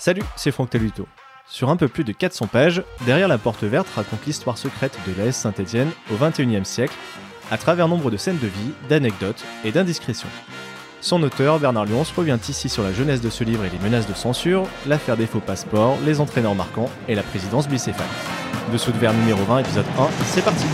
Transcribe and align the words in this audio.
Salut, 0.00 0.22
c'est 0.34 0.50
Franck 0.50 0.70
Taluto. 0.70 1.06
Sur 1.46 1.68
un 1.68 1.76
peu 1.76 1.86
plus 1.86 2.04
de 2.04 2.12
400 2.12 2.46
pages, 2.46 2.82
Derrière 3.04 3.28
la 3.28 3.36
porte 3.36 3.64
verte 3.64 3.86
raconte 3.94 4.24
l'histoire 4.24 4.56
secrète 4.56 4.98
de 5.06 5.12
l'AS 5.12 5.36
Saint-Étienne 5.36 5.90
au 6.10 6.14
XXIe 6.16 6.64
siècle, 6.64 6.94
à 7.50 7.58
travers 7.58 7.86
nombre 7.86 8.10
de 8.10 8.16
scènes 8.16 8.38
de 8.38 8.46
vie, 8.46 8.72
d'anecdotes 8.88 9.44
et 9.62 9.72
d'indiscrétions. 9.72 10.30
Son 11.02 11.22
auteur, 11.22 11.58
Bernard 11.58 11.84
Lyons, 11.84 12.06
revient 12.16 12.38
ici 12.48 12.70
sur 12.70 12.82
la 12.82 12.94
jeunesse 12.94 13.20
de 13.20 13.28
ce 13.28 13.44
livre 13.44 13.66
et 13.66 13.68
les 13.68 13.78
menaces 13.78 14.08
de 14.08 14.14
censure, 14.14 14.66
l'affaire 14.86 15.18
des 15.18 15.26
faux 15.26 15.40
passeports, 15.40 15.98
les 16.02 16.18
entraîneurs 16.18 16.54
marquants 16.54 16.88
et 17.06 17.14
la 17.14 17.22
présidence 17.22 17.68
bicéphale. 17.68 18.06
Dessous 18.72 18.92
de 18.92 18.98
verre 18.98 19.12
numéro 19.12 19.44
20, 19.44 19.58
épisode 19.58 19.86
1, 19.98 20.08
c'est 20.24 20.42
parti! 20.42 20.64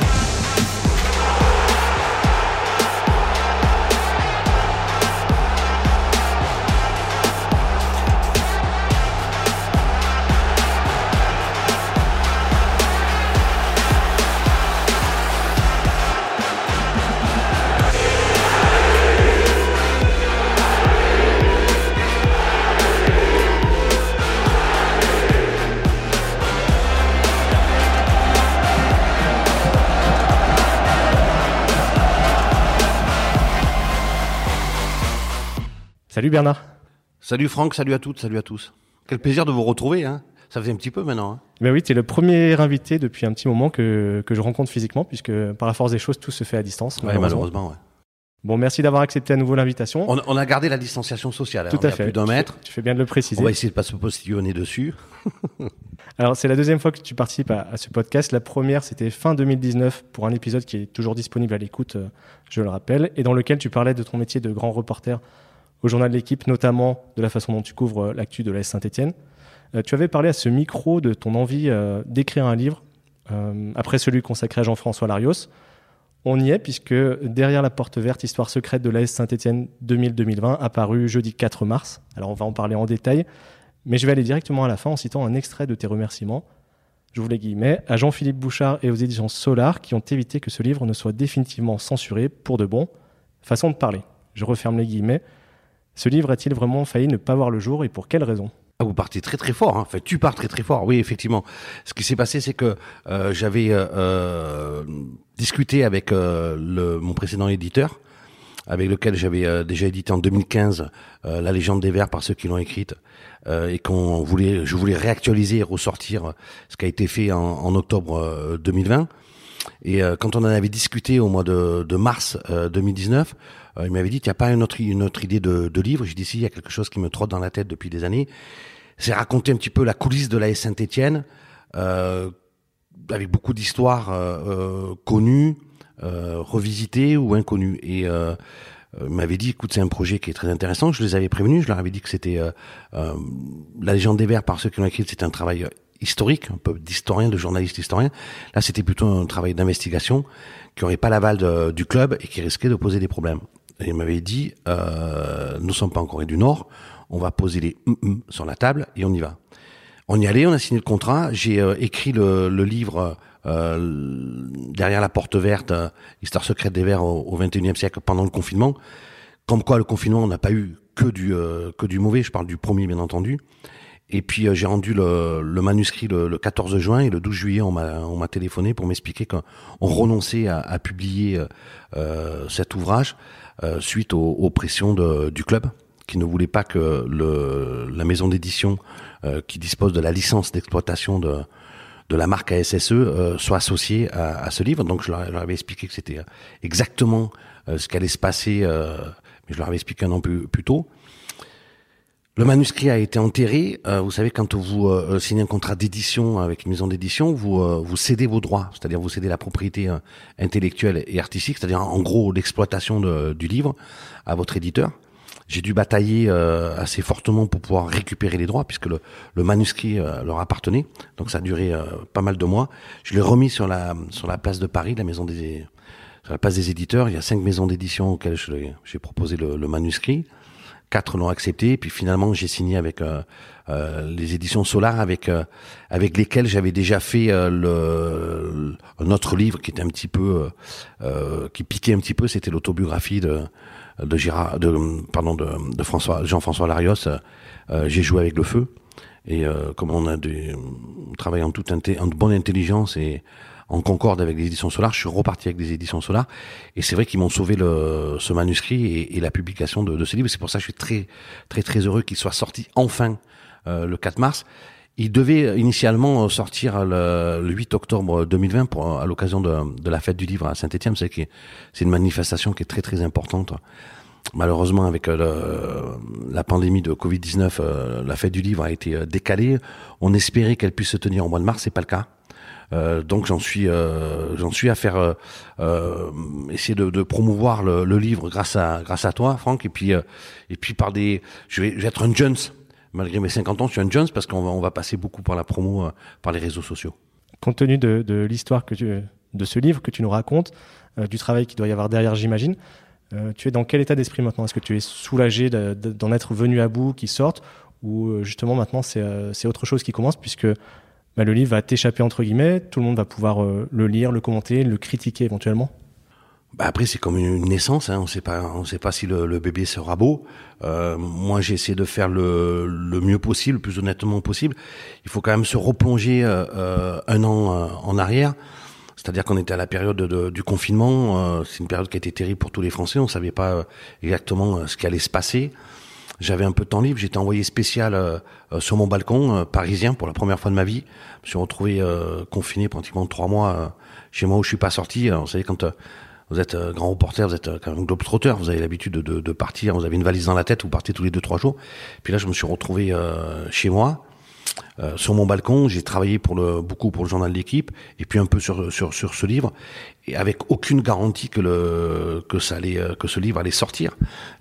Salut 36.16 36.30
Bernard. 36.30 36.64
Salut 37.20 37.46
Franck, 37.46 37.74
salut 37.74 37.92
à 37.92 37.98
toutes, 37.98 38.18
salut 38.20 38.38
à 38.38 38.42
tous. 38.42 38.72
Quel 39.06 39.18
plaisir 39.18 39.44
de 39.44 39.52
vous 39.52 39.62
retrouver. 39.62 40.06
Hein. 40.06 40.22
Ça 40.48 40.62
faisait 40.62 40.72
un 40.72 40.76
petit 40.76 40.90
peu 40.90 41.02
maintenant. 41.02 41.32
Hein. 41.32 41.40
Ben 41.60 41.70
oui, 41.70 41.82
tu 41.82 41.92
es 41.92 41.94
le 41.94 42.04
premier 42.04 42.58
invité 42.58 42.98
depuis 42.98 43.26
un 43.26 43.34
petit 43.34 43.46
moment 43.48 43.68
que, 43.68 44.22
que 44.24 44.34
je 44.34 44.40
rencontre 44.40 44.70
physiquement, 44.70 45.04
puisque 45.04 45.30
par 45.52 45.68
la 45.68 45.74
force 45.74 45.92
des 45.92 45.98
choses, 45.98 46.18
tout 46.18 46.30
se 46.30 46.42
fait 46.42 46.56
à 46.56 46.62
distance. 46.62 47.02
Ouais, 47.02 47.18
malheureusement. 47.18 47.68
ouais. 47.68 47.74
Bon, 48.44 48.56
merci 48.56 48.80
d'avoir 48.80 49.02
accepté 49.02 49.34
à 49.34 49.36
nouveau 49.36 49.56
l'invitation. 49.56 50.06
On, 50.08 50.36
a 50.38 50.46
gardé 50.46 50.70
la 50.70 50.78
distanciation 50.78 51.32
sociale. 51.32 51.68
Tout 51.68 51.80
à 51.82 51.90
fait. 51.90 52.04
plus 52.04 52.12
d'un 52.14 52.24
mètre. 52.24 52.56
Tu 52.64 52.72
fais 52.72 52.80
bien 52.80 52.94
de 52.94 52.98
le 52.98 53.04
préciser. 53.04 53.38
On 53.38 53.44
va 53.44 53.50
essayer 53.50 53.68
de 53.68 53.74
pas 53.74 53.82
se 53.82 53.94
postillonner 53.94 54.54
dessus. 54.54 54.94
Alors, 56.18 56.34
c'est 56.34 56.48
la 56.48 56.56
deuxième 56.56 56.78
fois 56.78 56.92
que 56.92 57.00
tu 57.02 57.14
participes 57.14 57.50
à, 57.50 57.68
à 57.70 57.76
ce 57.76 57.90
podcast. 57.90 58.32
La 58.32 58.40
première, 58.40 58.84
c'était 58.84 59.10
fin 59.10 59.34
2019 59.34 60.04
pour 60.14 60.26
un 60.26 60.32
épisode 60.32 60.64
qui 60.64 60.78
est 60.78 60.86
toujours 60.86 61.14
disponible 61.14 61.52
à 61.52 61.58
l'écoute, 61.58 61.96
euh, 61.96 62.08
je 62.48 62.62
le 62.62 62.70
rappelle, 62.70 63.10
et 63.16 63.22
dans 63.22 63.34
lequel 63.34 63.58
tu 63.58 63.68
parlais 63.68 63.92
de 63.92 64.02
ton 64.02 64.16
métier 64.16 64.40
de 64.40 64.50
grand 64.50 64.72
reporter 64.72 65.20
au 65.86 65.88
journal 65.88 66.10
de 66.10 66.16
l'équipe, 66.16 66.48
notamment 66.48 67.04
de 67.16 67.22
la 67.22 67.28
façon 67.28 67.52
dont 67.52 67.62
tu 67.62 67.72
couvres 67.72 68.06
euh, 68.06 68.12
l'actu 68.12 68.42
de 68.42 68.50
la 68.50 68.64
Saint-Etienne. 68.64 69.12
Euh, 69.76 69.82
tu 69.82 69.94
avais 69.94 70.08
parlé 70.08 70.28
à 70.28 70.32
ce 70.32 70.48
micro 70.48 71.00
de 71.00 71.14
ton 71.14 71.36
envie 71.36 71.70
euh, 71.70 72.02
d'écrire 72.06 72.44
un 72.46 72.56
livre, 72.56 72.82
après 73.74 73.98
celui 73.98 74.22
consacré 74.22 74.60
à 74.60 74.64
Jean-François 74.64 75.08
Larios. 75.08 75.48
On 76.24 76.38
y 76.38 76.52
est, 76.52 76.60
puisque 76.60 76.94
derrière 77.24 77.60
la 77.60 77.70
porte 77.70 77.98
verte, 77.98 78.22
Histoire 78.22 78.50
secrète 78.50 78.82
de 78.82 78.88
l'AS 78.88 79.10
Saint-Etienne 79.10 79.66
2000-2020, 79.84 80.58
apparu 80.60 81.08
jeudi 81.08 81.34
4 81.34 81.64
mars. 81.64 82.02
Alors 82.14 82.30
on 82.30 82.34
va 82.34 82.46
en 82.46 82.52
parler 82.52 82.76
en 82.76 82.86
détail, 82.86 83.26
mais 83.84 83.98
je 83.98 84.06
vais 84.06 84.12
aller 84.12 84.22
directement 84.22 84.64
à 84.64 84.68
la 84.68 84.76
fin 84.76 84.90
en 84.90 84.96
citant 84.96 85.26
un 85.26 85.34
extrait 85.34 85.66
de 85.66 85.74
tes 85.74 85.88
remerciements. 85.88 86.44
Je 87.14 87.20
vous 87.20 87.26
les 87.26 87.40
guillemets, 87.40 87.80
à 87.88 87.96
Jean-Philippe 87.96 88.36
Bouchard 88.36 88.78
et 88.84 88.90
aux 88.90 88.94
éditions 88.94 89.26
Solar 89.26 89.80
qui 89.80 89.94
ont 89.94 90.04
évité 90.08 90.38
que 90.38 90.52
ce 90.52 90.62
livre 90.62 90.86
ne 90.86 90.92
soit 90.92 91.12
définitivement 91.12 91.78
censuré 91.78 92.28
pour 92.28 92.58
de 92.58 92.66
bon. 92.66 92.86
Façon 93.42 93.70
de 93.70 93.76
parler. 93.76 94.02
Je 94.34 94.44
referme 94.44 94.78
les 94.78 94.86
guillemets. 94.86 95.20
Ce 95.96 96.08
livre 96.08 96.30
a-t-il 96.30 96.54
vraiment 96.54 96.84
failli 96.84 97.08
ne 97.08 97.16
pas 97.16 97.34
voir 97.34 97.50
le 97.50 97.58
jour 97.58 97.84
et 97.84 97.88
pour 97.88 98.06
quelles 98.06 98.24
raisons 98.24 98.50
ah, 98.78 98.84
vous 98.84 98.92
partez 98.92 99.22
très 99.22 99.38
très 99.38 99.54
fort. 99.54 99.78
Hein. 99.78 99.84
Enfin, 99.86 99.98
tu 100.04 100.18
pars 100.18 100.34
très 100.34 100.48
très 100.48 100.62
fort. 100.62 100.84
Oui, 100.84 100.98
effectivement. 100.98 101.44
Ce 101.86 101.94
qui 101.94 102.02
s'est 102.02 102.14
passé, 102.14 102.42
c'est 102.42 102.52
que 102.52 102.76
euh, 103.08 103.32
j'avais 103.32 103.70
euh, 103.70 103.86
euh, 103.94 104.84
discuté 105.38 105.82
avec 105.82 106.12
mon 106.12 107.14
précédent 107.14 107.48
éditeur, 107.48 108.00
avec 108.66 108.90
lequel 108.90 109.14
j'avais 109.14 109.64
déjà 109.64 109.86
édité 109.86 110.12
en 110.12 110.18
2015 110.18 110.90
La 111.24 111.52
légende 111.52 111.80
des 111.80 111.90
vers 111.90 112.10
par 112.10 112.22
ceux 112.22 112.34
qui 112.34 112.48
l'ont 112.48 112.58
écrite, 112.58 112.94
et 113.48 113.78
qu'on 113.78 114.22
voulait, 114.22 114.66
je 114.66 114.76
voulais 114.76 114.96
réactualiser 114.96 115.58
et 115.58 115.62
ressortir 115.62 116.34
ce 116.68 116.76
qui 116.76 116.84
a 116.84 116.88
été 116.88 117.06
fait 117.06 117.32
en, 117.32 117.74
octobre 117.74 118.58
2020. 118.58 119.08
Et 119.84 120.00
quand 120.18 120.36
on 120.36 120.40
en 120.40 120.44
avait 120.44 120.68
discuté 120.68 121.20
au 121.20 121.28
mois 121.28 121.44
de, 121.44 121.96
mars 121.96 122.38
2019, 122.48 123.34
euh, 123.34 123.65
il 123.84 123.90
m'avait 123.90 124.08
dit, 124.08 124.18
il 124.18 124.26
n'y 124.26 124.30
a 124.30 124.34
pas 124.34 124.50
une 124.50 124.62
autre, 124.62 124.80
idée 124.80 125.40
de, 125.40 125.80
livre 125.80 126.04
J'ai 126.04 126.14
dit, 126.14 126.24
si, 126.24 126.38
il 126.38 126.42
y 126.42 126.46
a 126.46 126.50
quelque 126.50 126.70
chose 126.70 126.88
qui 126.88 126.98
me 126.98 127.10
trotte 127.10 127.30
dans 127.30 127.38
la 127.38 127.50
tête 127.50 127.68
depuis 127.68 127.90
des 127.90 128.04
années. 128.04 128.28
C'est 128.98 129.12
raconter 129.12 129.52
un 129.52 129.56
petit 129.56 129.70
peu 129.70 129.84
la 129.84 129.94
coulisse 129.94 130.28
de 130.28 130.38
la 130.38 130.54
Saint-Étienne, 130.54 131.24
euh, 131.74 132.30
avec 133.10 133.30
beaucoup 133.30 133.52
d'histoires 133.52 134.10
euh, 134.10 134.38
euh 134.46 134.94
connues, 135.04 135.56
euh, 136.02 136.40
revisitées 136.40 137.16
ou 137.16 137.34
inconnues. 137.34 137.78
Et 137.82 138.06
euh, 138.06 138.34
il 139.00 139.10
m'avait 139.10 139.36
dit, 139.36 139.50
écoute, 139.50 139.72
c'est 139.72 139.80
un 139.80 139.88
projet 139.88 140.18
qui 140.18 140.30
est 140.30 140.34
très 140.34 140.48
intéressant. 140.48 140.92
Je 140.92 141.02
les 141.02 141.14
avais 141.14 141.28
prévenus, 141.28 141.62
je 141.62 141.68
leur 141.68 141.78
avais 141.78 141.90
dit 141.90 142.00
que 142.00 142.08
c'était 142.08 142.40
la 142.92 143.92
légende 143.92 144.16
des 144.16 144.26
Verts 144.26 144.42
par 144.42 144.58
ceux 144.58 144.70
qui 144.70 144.80
l'ont 144.80 144.86
écrit, 144.86 145.04
c'était 145.06 145.24
un 145.24 145.30
travail 145.30 145.66
historique, 146.00 146.50
un 146.50 146.56
peu 146.56 146.78
d'historien, 146.78 147.28
de 147.28 147.36
journaliste 147.36 147.76
historien. 147.76 148.08
Là, 148.54 148.62
c'était 148.62 148.82
plutôt 148.82 149.06
un 149.06 149.26
travail 149.26 149.52
d'investigation 149.52 150.24
qui 150.74 150.84
n'aurait 150.84 150.96
pas 150.96 151.10
l'aval 151.10 151.74
du 151.74 151.84
club 151.84 152.16
et 152.20 152.26
qui 152.26 152.40
risquait 152.40 152.70
de 152.70 152.74
poser 152.74 152.98
des 152.98 153.08
problèmes 153.08 153.40
il 153.84 153.94
m'avait 153.94 154.20
dit, 154.20 154.54
euh, 154.68 155.58
nous 155.60 155.74
sommes 155.74 155.90
pas 155.90 156.00
en 156.00 156.06
Corée 156.06 156.26
du 156.26 156.38
Nord, 156.38 156.68
on 157.10 157.18
va 157.18 157.30
poser 157.30 157.60
les 157.60 157.76
mm 157.86 158.20
sur 158.28 158.44
la 158.44 158.54
table 158.54 158.86
et 158.96 159.04
on 159.04 159.12
y 159.12 159.20
va. 159.20 159.38
On 160.08 160.20
y 160.20 160.26
allait, 160.26 160.46
on 160.46 160.52
a 160.52 160.58
signé 160.58 160.78
le 160.78 160.84
contrat, 160.84 161.32
j'ai 161.32 161.60
euh, 161.60 161.74
écrit 161.78 162.12
le, 162.12 162.48
le 162.48 162.64
livre 162.64 163.16
euh, 163.46 163.78
derrière 164.72 165.00
la 165.00 165.08
porte 165.08 165.36
verte, 165.36 165.70
euh, 165.70 165.88
Histoire 166.22 166.44
secrète 166.44 166.72
des 166.72 166.82
Verts 166.82 167.04
au, 167.04 167.20
au 167.22 167.38
21e 167.38 167.76
siècle 167.76 168.00
pendant 168.04 168.24
le 168.24 168.30
confinement. 168.30 168.74
Comme 169.46 169.62
quoi 169.62 169.78
le 169.78 169.84
confinement, 169.84 170.22
on 170.22 170.26
n'a 170.26 170.38
pas 170.38 170.50
eu 170.50 170.76
que 170.96 171.06
du 171.06 171.32
euh, 171.32 171.70
que 171.78 171.86
du 171.86 172.00
mauvais, 172.00 172.22
je 172.22 172.32
parle 172.32 172.46
du 172.46 172.56
premier 172.56 172.86
bien 172.86 172.98
entendu. 172.98 173.38
Et 174.08 174.22
puis 174.22 174.48
j'ai 174.52 174.66
rendu 174.66 174.94
le, 174.94 175.42
le 175.42 175.62
manuscrit 175.62 176.06
le, 176.06 176.28
le, 176.28 176.38
14 176.38 176.78
juin 176.78 177.00
et 177.00 177.10
le 177.10 177.18
12 177.18 177.34
juillet 177.34 177.60
on 177.60 177.72
m'a 177.72 178.00
on 178.00 178.16
m'a 178.16 178.28
téléphoné 178.28 178.72
pour 178.72 178.86
m'expliquer 178.86 179.26
qu'on 179.26 179.42
renonçait 179.80 180.46
à, 180.46 180.60
à 180.60 180.78
publier 180.78 181.40
cet 182.48 182.76
ouvrage 182.76 183.16
euh, 183.64 183.80
suite 183.80 184.12
aux, 184.12 184.50
pressions 184.50 184.94
de, 184.94 185.30
du 185.30 185.44
club 185.44 185.66
qui 186.06 186.18
ne 186.18 186.24
voulait 186.24 186.46
pas 186.46 186.62
que 186.62 187.06
le, 187.08 187.88
la 187.90 188.04
maison 188.04 188.28
d'édition 188.28 188.78
euh, 189.24 189.40
qui 189.46 189.58
dispose 189.58 189.92
de 189.92 190.00
la 190.00 190.12
licence 190.12 190.52
d'exploitation 190.52 191.18
de, 191.18 191.40
de 192.08 192.16
la 192.16 192.26
marque 192.26 192.52
ASSE 192.52 192.92
euh, 192.92 193.38
soit 193.38 193.56
associée 193.56 194.12
à, 194.12 194.38
à, 194.42 194.50
ce 194.50 194.62
livre. 194.62 194.84
Donc 194.84 195.02
je 195.02 195.10
leur, 195.10 195.20
avais 195.36 195.54
expliqué 195.54 195.86
que 195.86 195.94
c'était 195.94 196.20
exactement 196.62 197.30
ce 197.66 197.88
qu'allait 197.88 198.08
se 198.08 198.18
passer, 198.18 198.60
mais 198.60 199.54
je 199.54 199.58
leur 199.58 199.66
avais 199.66 199.76
expliqué 199.76 200.04
un 200.04 200.12
an 200.12 200.20
plus, 200.20 200.46
plus 200.46 200.62
tôt. 200.62 200.86
Le 202.38 202.44
manuscrit 202.44 202.90
a 202.90 202.98
été 202.98 203.18
enterré. 203.18 203.80
Euh, 203.86 204.02
vous 204.02 204.10
savez, 204.10 204.30
quand 204.30 204.54
vous 204.54 204.88
euh, 204.88 205.18
signez 205.18 205.40
un 205.40 205.46
contrat 205.46 205.74
d'édition 205.74 206.38
avec 206.38 206.66
une 206.66 206.70
maison 206.70 206.86
d'édition, 206.86 207.32
vous, 207.32 207.62
euh, 207.62 207.82
vous 207.82 207.96
cédez 207.96 208.26
vos 208.26 208.42
droits, 208.42 208.70
c'est-à-dire 208.74 209.00
vous 209.00 209.08
cédez 209.08 209.28
la 209.28 209.38
propriété 209.38 209.90
intellectuelle 210.38 211.02
et 211.06 211.18
artistique, 211.18 211.56
c'est-à-dire 211.56 211.80
en 211.80 211.98
gros 212.00 212.32
l'exploitation 212.32 213.00
du 213.32 213.48
livre 213.48 213.74
à 214.26 214.34
votre 214.34 214.58
éditeur. 214.58 214.90
J'ai 215.48 215.62
dû 215.62 215.72
batailler 215.72 216.28
assez 216.28 217.00
fortement 217.00 217.46
pour 217.46 217.60
pouvoir 217.62 217.86
récupérer 217.86 218.36
les 218.36 218.46
droits, 218.46 218.64
puisque 218.64 218.86
le, 218.86 219.00
manuscrit 219.36 219.94
leur 219.94 220.40
appartenait. 220.40 220.84
Donc 221.16 221.30
ça 221.30 221.38
a 221.38 221.40
duré 221.40 221.72
pas 222.12 222.20
mal 222.20 222.36
de 222.36 222.44
mois. 222.44 222.68
Je 223.04 223.14
l'ai 223.14 223.20
remis 223.20 223.48
sur 223.48 223.66
la 223.66 223.94
sur 224.10 224.26
la 224.26 224.36
place 224.38 224.58
de 224.58 224.66
Paris, 224.66 224.94
la 224.94 225.04
maison 225.04 225.24
des 225.24 225.64
sur 226.24 226.32
la 226.32 226.38
place 226.38 226.56
des 226.56 226.68
éditeurs. 226.68 227.08
Il 227.08 227.14
y 227.14 227.18
a 227.18 227.22
cinq 227.22 227.40
maisons 227.40 227.66
d'édition 227.66 228.12
auxquelles 228.12 228.36
j'ai 228.84 228.98
proposé 228.98 229.36
le 229.36 229.68
manuscrit 229.68 230.26
quatre 230.90 231.18
l'ont 231.18 231.28
accepté. 231.28 231.76
puis 231.76 231.90
finalement, 231.90 232.32
j'ai 232.32 232.48
signé 232.48 232.76
avec 232.76 233.00
euh, 233.00 233.22
euh, 233.68 234.08
les 234.08 234.34
éditions 234.34 234.64
Solar, 234.64 235.00
avec 235.00 235.28
euh, 235.28 235.44
avec 235.90 236.16
lesquelles 236.16 236.46
j'avais 236.46 236.72
déjà 236.72 237.00
fait 237.00 237.26
le 237.26 238.76
un 238.98 239.10
autre 239.10 239.36
livre 239.36 239.60
qui 239.60 239.70
était 239.70 239.82
un 239.82 239.88
petit 239.88 240.08
peu 240.08 240.50
qui 241.52 241.64
piquait 241.64 241.92
un 241.92 241.98
petit 241.98 242.14
peu. 242.14 242.28
C'était 242.28 242.50
l'autobiographie 242.50 243.20
de 243.20 243.42
de 244.02 244.16
Gérard, 244.16 244.58
de 244.58 245.02
pardon 245.12 245.34
de, 245.34 245.74
de 245.74 245.82
François 245.82 246.24
Jean-François 246.24 246.68
Larios. 246.68 247.08
j'ai 247.86 248.02
joué 248.02 248.20
avec 248.20 248.36
le 248.36 248.42
feu. 248.42 248.68
Et 249.28 249.44
comme 249.76 249.90
on 249.90 250.06
a 250.06 250.16
des, 250.16 250.54
on 250.54 251.12
travaille 251.14 251.42
en 251.42 251.50
toute 251.50 251.72
en 251.72 252.06
bonne 252.06 252.32
intelligence 252.32 252.96
et 252.96 253.22
en 253.68 253.80
concorde 253.80 254.20
avec 254.20 254.36
les 254.36 254.46
éditions 254.46 254.70
Solar. 254.70 254.92
Je 254.92 255.00
suis 255.00 255.08
reparti 255.08 255.48
avec 255.48 255.56
des 255.56 255.72
éditions 255.72 256.00
Solar. 256.00 256.26
Et 256.76 256.82
c'est 256.82 256.94
vrai 256.94 257.06
qu'ils 257.06 257.20
m'ont 257.20 257.28
sauvé 257.28 257.56
le, 257.56 258.16
ce 258.20 258.32
manuscrit 258.32 258.86
et, 258.86 259.16
et 259.16 259.20
la 259.20 259.30
publication 259.30 259.82
de, 259.82 259.96
de, 259.96 260.04
ce 260.04 260.16
livre. 260.16 260.28
C'est 260.28 260.38
pour 260.38 260.50
ça 260.50 260.58
que 260.58 260.62
je 260.62 260.66
suis 260.66 260.74
très, 260.74 261.06
très, 261.48 261.62
très 261.62 261.80
heureux 261.80 262.02
qu'il 262.02 262.16
soit 262.16 262.32
sorti 262.32 262.68
enfin 262.74 263.18
euh, 263.66 263.86
le 263.86 263.96
4 263.96 264.18
mars. 264.18 264.44
Il 264.98 265.12
devait 265.12 265.58
initialement 265.58 266.26
sortir 266.30 266.84
le, 266.84 267.42
le 267.42 267.52
8 267.52 267.74
octobre 267.74 268.24
2020 268.24 268.66
pour, 268.66 268.98
à 268.98 269.04
l'occasion 269.04 269.40
de, 269.40 269.78
de, 269.78 269.90
la 269.90 270.00
fête 270.00 270.16
du 270.16 270.24
livre 270.24 270.46
à 270.46 270.54
Saint-Etienne. 270.54 270.94
C'est 270.96 271.28
une 271.80 271.90
manifestation 271.90 272.52
qui 272.52 272.62
est 272.62 272.66
très 272.66 272.80
très 272.80 273.02
importante 273.02 273.52
malheureusement, 274.34 274.86
avec 274.86 275.06
la 275.06 276.44
pandémie 276.44 276.82
de 276.82 276.92
Covid-19, 276.92 278.04
la 278.04 278.16
fête 278.16 278.32
du 278.32 278.42
livre 278.42 278.62
a 278.62 278.70
été 278.70 279.06
décalée. 279.06 279.58
On 280.00 280.14
espérait 280.14 280.56
qu'elle 280.56 280.72
puisse 280.72 280.90
se 280.90 280.96
tenir 280.96 281.24
au 281.24 281.28
mois 281.28 281.38
de 281.38 281.44
mars, 281.44 281.62
c'est 281.62 281.70
pas 281.70 281.80
le 281.80 281.86
cas. 281.86 282.06
Euh, 282.72 283.02
donc 283.02 283.26
j'en 283.26 283.38
suis 283.38 283.68
euh, 283.68 284.36
j'en 284.36 284.50
suis 284.50 284.68
à 284.70 284.74
faire 284.74 284.96
euh, 284.96 285.14
euh 285.60 286.10
essayer 286.50 286.74
de, 286.74 286.90
de 286.90 287.02
promouvoir 287.02 287.62
le, 287.62 287.84
le, 287.84 287.98
livre 287.98 288.28
grâce 288.28 288.56
à 288.56 288.82
grâce 288.84 289.04
à 289.04 289.12
toi 289.12 289.36
Franck 289.36 289.64
et 289.64 289.68
puis 289.68 289.92
et 289.92 290.56
puis 290.56 290.74
par 290.74 290.92
des 290.92 291.22
je 291.48 291.62
vais, 291.62 291.72
je 291.72 291.80
vais 291.80 291.88
être 291.88 292.02
un 292.02 292.12
Jones 292.12 292.36
malgré 292.92 293.20
mes 293.20 293.28
50 293.28 293.60
ans 293.60 293.66
je 293.68 293.72
suis 293.72 293.80
un 293.80 293.90
Jones 293.90 294.08
parce 294.12 294.26
qu'on 294.26 294.42
va 294.42 294.50
on 294.50 294.60
va 294.60 294.72
passer 294.72 294.96
beaucoup 294.96 295.22
par 295.22 295.36
la 295.36 295.44
promo 295.44 295.88
par 296.22 296.32
les 296.32 296.40
réseaux 296.40 296.62
sociaux. 296.62 296.94
Compte 297.40 297.56
tenu 297.56 297.78
de, 297.78 298.02
de 298.02 298.24
l'histoire 298.24 298.64
que 298.64 298.74
tu 298.74 299.00
de 299.34 299.44
ce 299.44 299.58
livre 299.60 299.80
que 299.80 299.92
tu 299.92 300.02
nous 300.02 300.10
racontes 300.10 300.52
du 301.10 301.18
travail 301.18 301.46
qu'il 301.46 301.56
doit 301.56 301.68
y 301.68 301.72
avoir 301.72 301.88
derrière 301.88 302.16
j'imagine 302.16 302.56
tu 303.36 303.48
es 303.48 303.50
dans 303.50 303.64
quel 303.64 303.80
état 303.80 303.94
d'esprit 303.94 304.22
maintenant? 304.22 304.44
Est-ce 304.44 304.54
que 304.54 304.60
tu 304.60 304.76
es 304.76 304.80
soulagé 304.80 305.50
d'en 305.50 306.12
être 306.12 306.34
venu 306.34 306.60
à 306.60 306.68
bout, 306.68 306.92
qui 306.92 307.06
sortent, 307.06 307.42
ou 307.82 308.22
justement 308.22 308.54
maintenant 308.54 308.82
c'est 308.82 309.46
autre 309.46 309.66
chose 309.66 309.82
qui 309.82 309.92
commence 309.92 310.16
puisque 310.16 310.46
bah, 311.16 311.24
le 311.24 311.32
livre 311.32 311.50
va 311.50 311.62
t'échapper 311.62 312.02
entre 312.02 312.22
guillemets, 312.22 312.60
tout 312.60 312.80
le 312.80 312.86
monde 312.86 312.96
va 312.96 313.06
pouvoir 313.06 313.42
euh, 313.42 313.68
le 313.72 313.86
lire, 313.86 314.12
le 314.12 314.20
commenter, 314.20 314.64
le 314.64 314.76
critiquer 314.76 315.24
éventuellement. 315.24 315.70
Bah 316.54 316.64
après 316.66 316.86
c'est 316.86 316.98
comme 316.98 317.18
une 317.18 317.44
naissance, 317.44 317.90
hein. 317.90 317.98
on 318.00 318.06
sait 318.06 318.22
pas, 318.22 318.42
on 318.42 318.64
sait 318.64 318.78
pas 318.78 318.92
si 318.92 319.06
le, 319.06 319.38
bébé 319.38 319.64
sera 319.64 319.96
beau. 319.96 320.24
Euh, 320.64 320.96
moi 320.96 321.40
j'ai 321.42 321.54
essayé 321.54 321.74
de 321.74 321.84
faire 321.84 322.08
le, 322.08 322.66
mieux 323.02 323.18
possible, 323.18 323.56
le 323.56 323.62
plus 323.62 323.78
honnêtement 323.78 324.20
possible. 324.20 324.56
Il 325.04 325.10
faut 325.10 325.20
quand 325.20 325.32
même 325.32 325.44
se 325.44 325.56
replonger 325.56 326.24
euh, 326.24 326.44
euh 326.54 327.00
un 327.08 327.24
an 327.24 327.52
euh, 327.52 327.66
en 327.82 327.98
arrière. 327.98 328.34
C'est-à-dire 328.96 329.24
qu'on 329.24 329.36
était 329.36 329.52
à 329.52 329.58
la 329.58 329.66
période 329.66 329.96
de, 329.96 330.30
du 330.30 330.42
confinement. 330.42 331.44
c'est 331.44 331.58
une 331.58 331.68
période 331.68 331.88
qui 331.88 331.96
a 331.96 331.98
été 331.98 332.12
terrible 332.12 332.38
pour 332.38 332.50
tous 332.50 332.62
les 332.62 332.70
Français. 332.70 332.98
On 332.98 333.06
savait 333.06 333.30
pas 333.30 333.64
exactement 334.02 334.66
ce 334.66 334.76
qui 334.76 334.86
allait 334.86 334.98
se 334.98 335.10
passer. 335.10 335.52
J'avais 336.18 336.44
un 336.44 336.52
peu 336.52 336.64
de 336.64 336.68
temps 336.70 336.80
libre, 336.80 336.98
j'étais 336.98 337.18
envoyé 337.18 337.42
spécial 337.42 337.94
euh, 337.94 338.18
euh, 338.52 338.60
sur 338.60 338.76
mon 338.76 338.86
balcon 338.86 339.36
euh, 339.36 339.44
parisien 339.44 339.92
pour 339.92 340.06
la 340.06 340.14
première 340.14 340.40
fois 340.40 340.50
de 340.50 340.56
ma 340.56 340.64
vie. 340.64 340.84
Je 341.22 341.28
me 341.28 341.30
suis 341.30 341.38
retrouvé 341.38 341.82
confiné 342.30 342.68
pratiquement 342.68 343.04
trois 343.06 343.26
mois 343.26 343.76
chez 344.12 344.26
moi 344.26 344.38
où 344.38 344.44
je 344.44 344.48
suis 344.48 344.56
pas 344.56 344.70
sorti. 344.70 345.10
vous 345.10 345.26
savez 345.26 345.42
quand 345.42 345.64
vous 346.30 346.38
êtes 346.38 346.56
grand 346.56 346.90
reporter, 346.90 347.26
vous 347.26 347.34
êtes 347.34 347.50
quand 347.58 347.74
même 347.74 347.84
globe-trotter, 347.84 348.34
vous 348.38 348.48
avez 348.48 348.60
l'habitude 348.60 348.92
de, 348.92 349.00
de, 349.00 349.20
de, 349.20 349.32
partir, 349.32 349.74
vous 349.74 349.84
avez 349.84 349.96
une 349.96 350.04
valise 350.04 350.26
dans 350.26 350.34
la 350.34 350.44
tête, 350.44 350.62
vous 350.62 350.68
partez 350.68 350.92
tous 350.92 351.02
les 351.02 351.10
deux 351.10 351.20
trois 351.20 351.38
jours. 351.38 351.56
Puis 352.04 352.12
là, 352.12 352.18
je 352.18 352.28
me 352.28 352.32
suis 352.32 352.46
retrouvé 352.46 352.96
chez 353.50 353.70
moi. 353.70 354.05
Sur 354.96 355.14
mon 355.14 355.26
balcon, 355.26 355.68
j'ai 355.68 355.82
travaillé 355.82 356.18
pour 356.18 356.34
le, 356.34 356.60
beaucoup 356.60 356.90
pour 356.90 357.04
le 357.04 357.08
journal 357.08 357.30
de 357.30 357.36
l'équipe 357.36 357.70
et 357.98 358.04
puis 358.04 358.18
un 358.18 358.26
peu 358.26 358.40
sur, 358.40 358.72
sur, 358.72 358.94
sur 358.94 359.14
ce 359.14 359.26
livre 359.26 359.52
et 360.06 360.16
avec 360.16 360.50
aucune 360.50 360.80
garantie 360.80 361.28
que 361.28 361.40
le 361.40 362.24
que 362.28 362.38
ça 362.38 362.56
allait 362.56 362.78
que 362.98 363.08
ce 363.08 363.20
livre 363.20 363.38
allait 363.40 363.50
sortir 363.50 363.96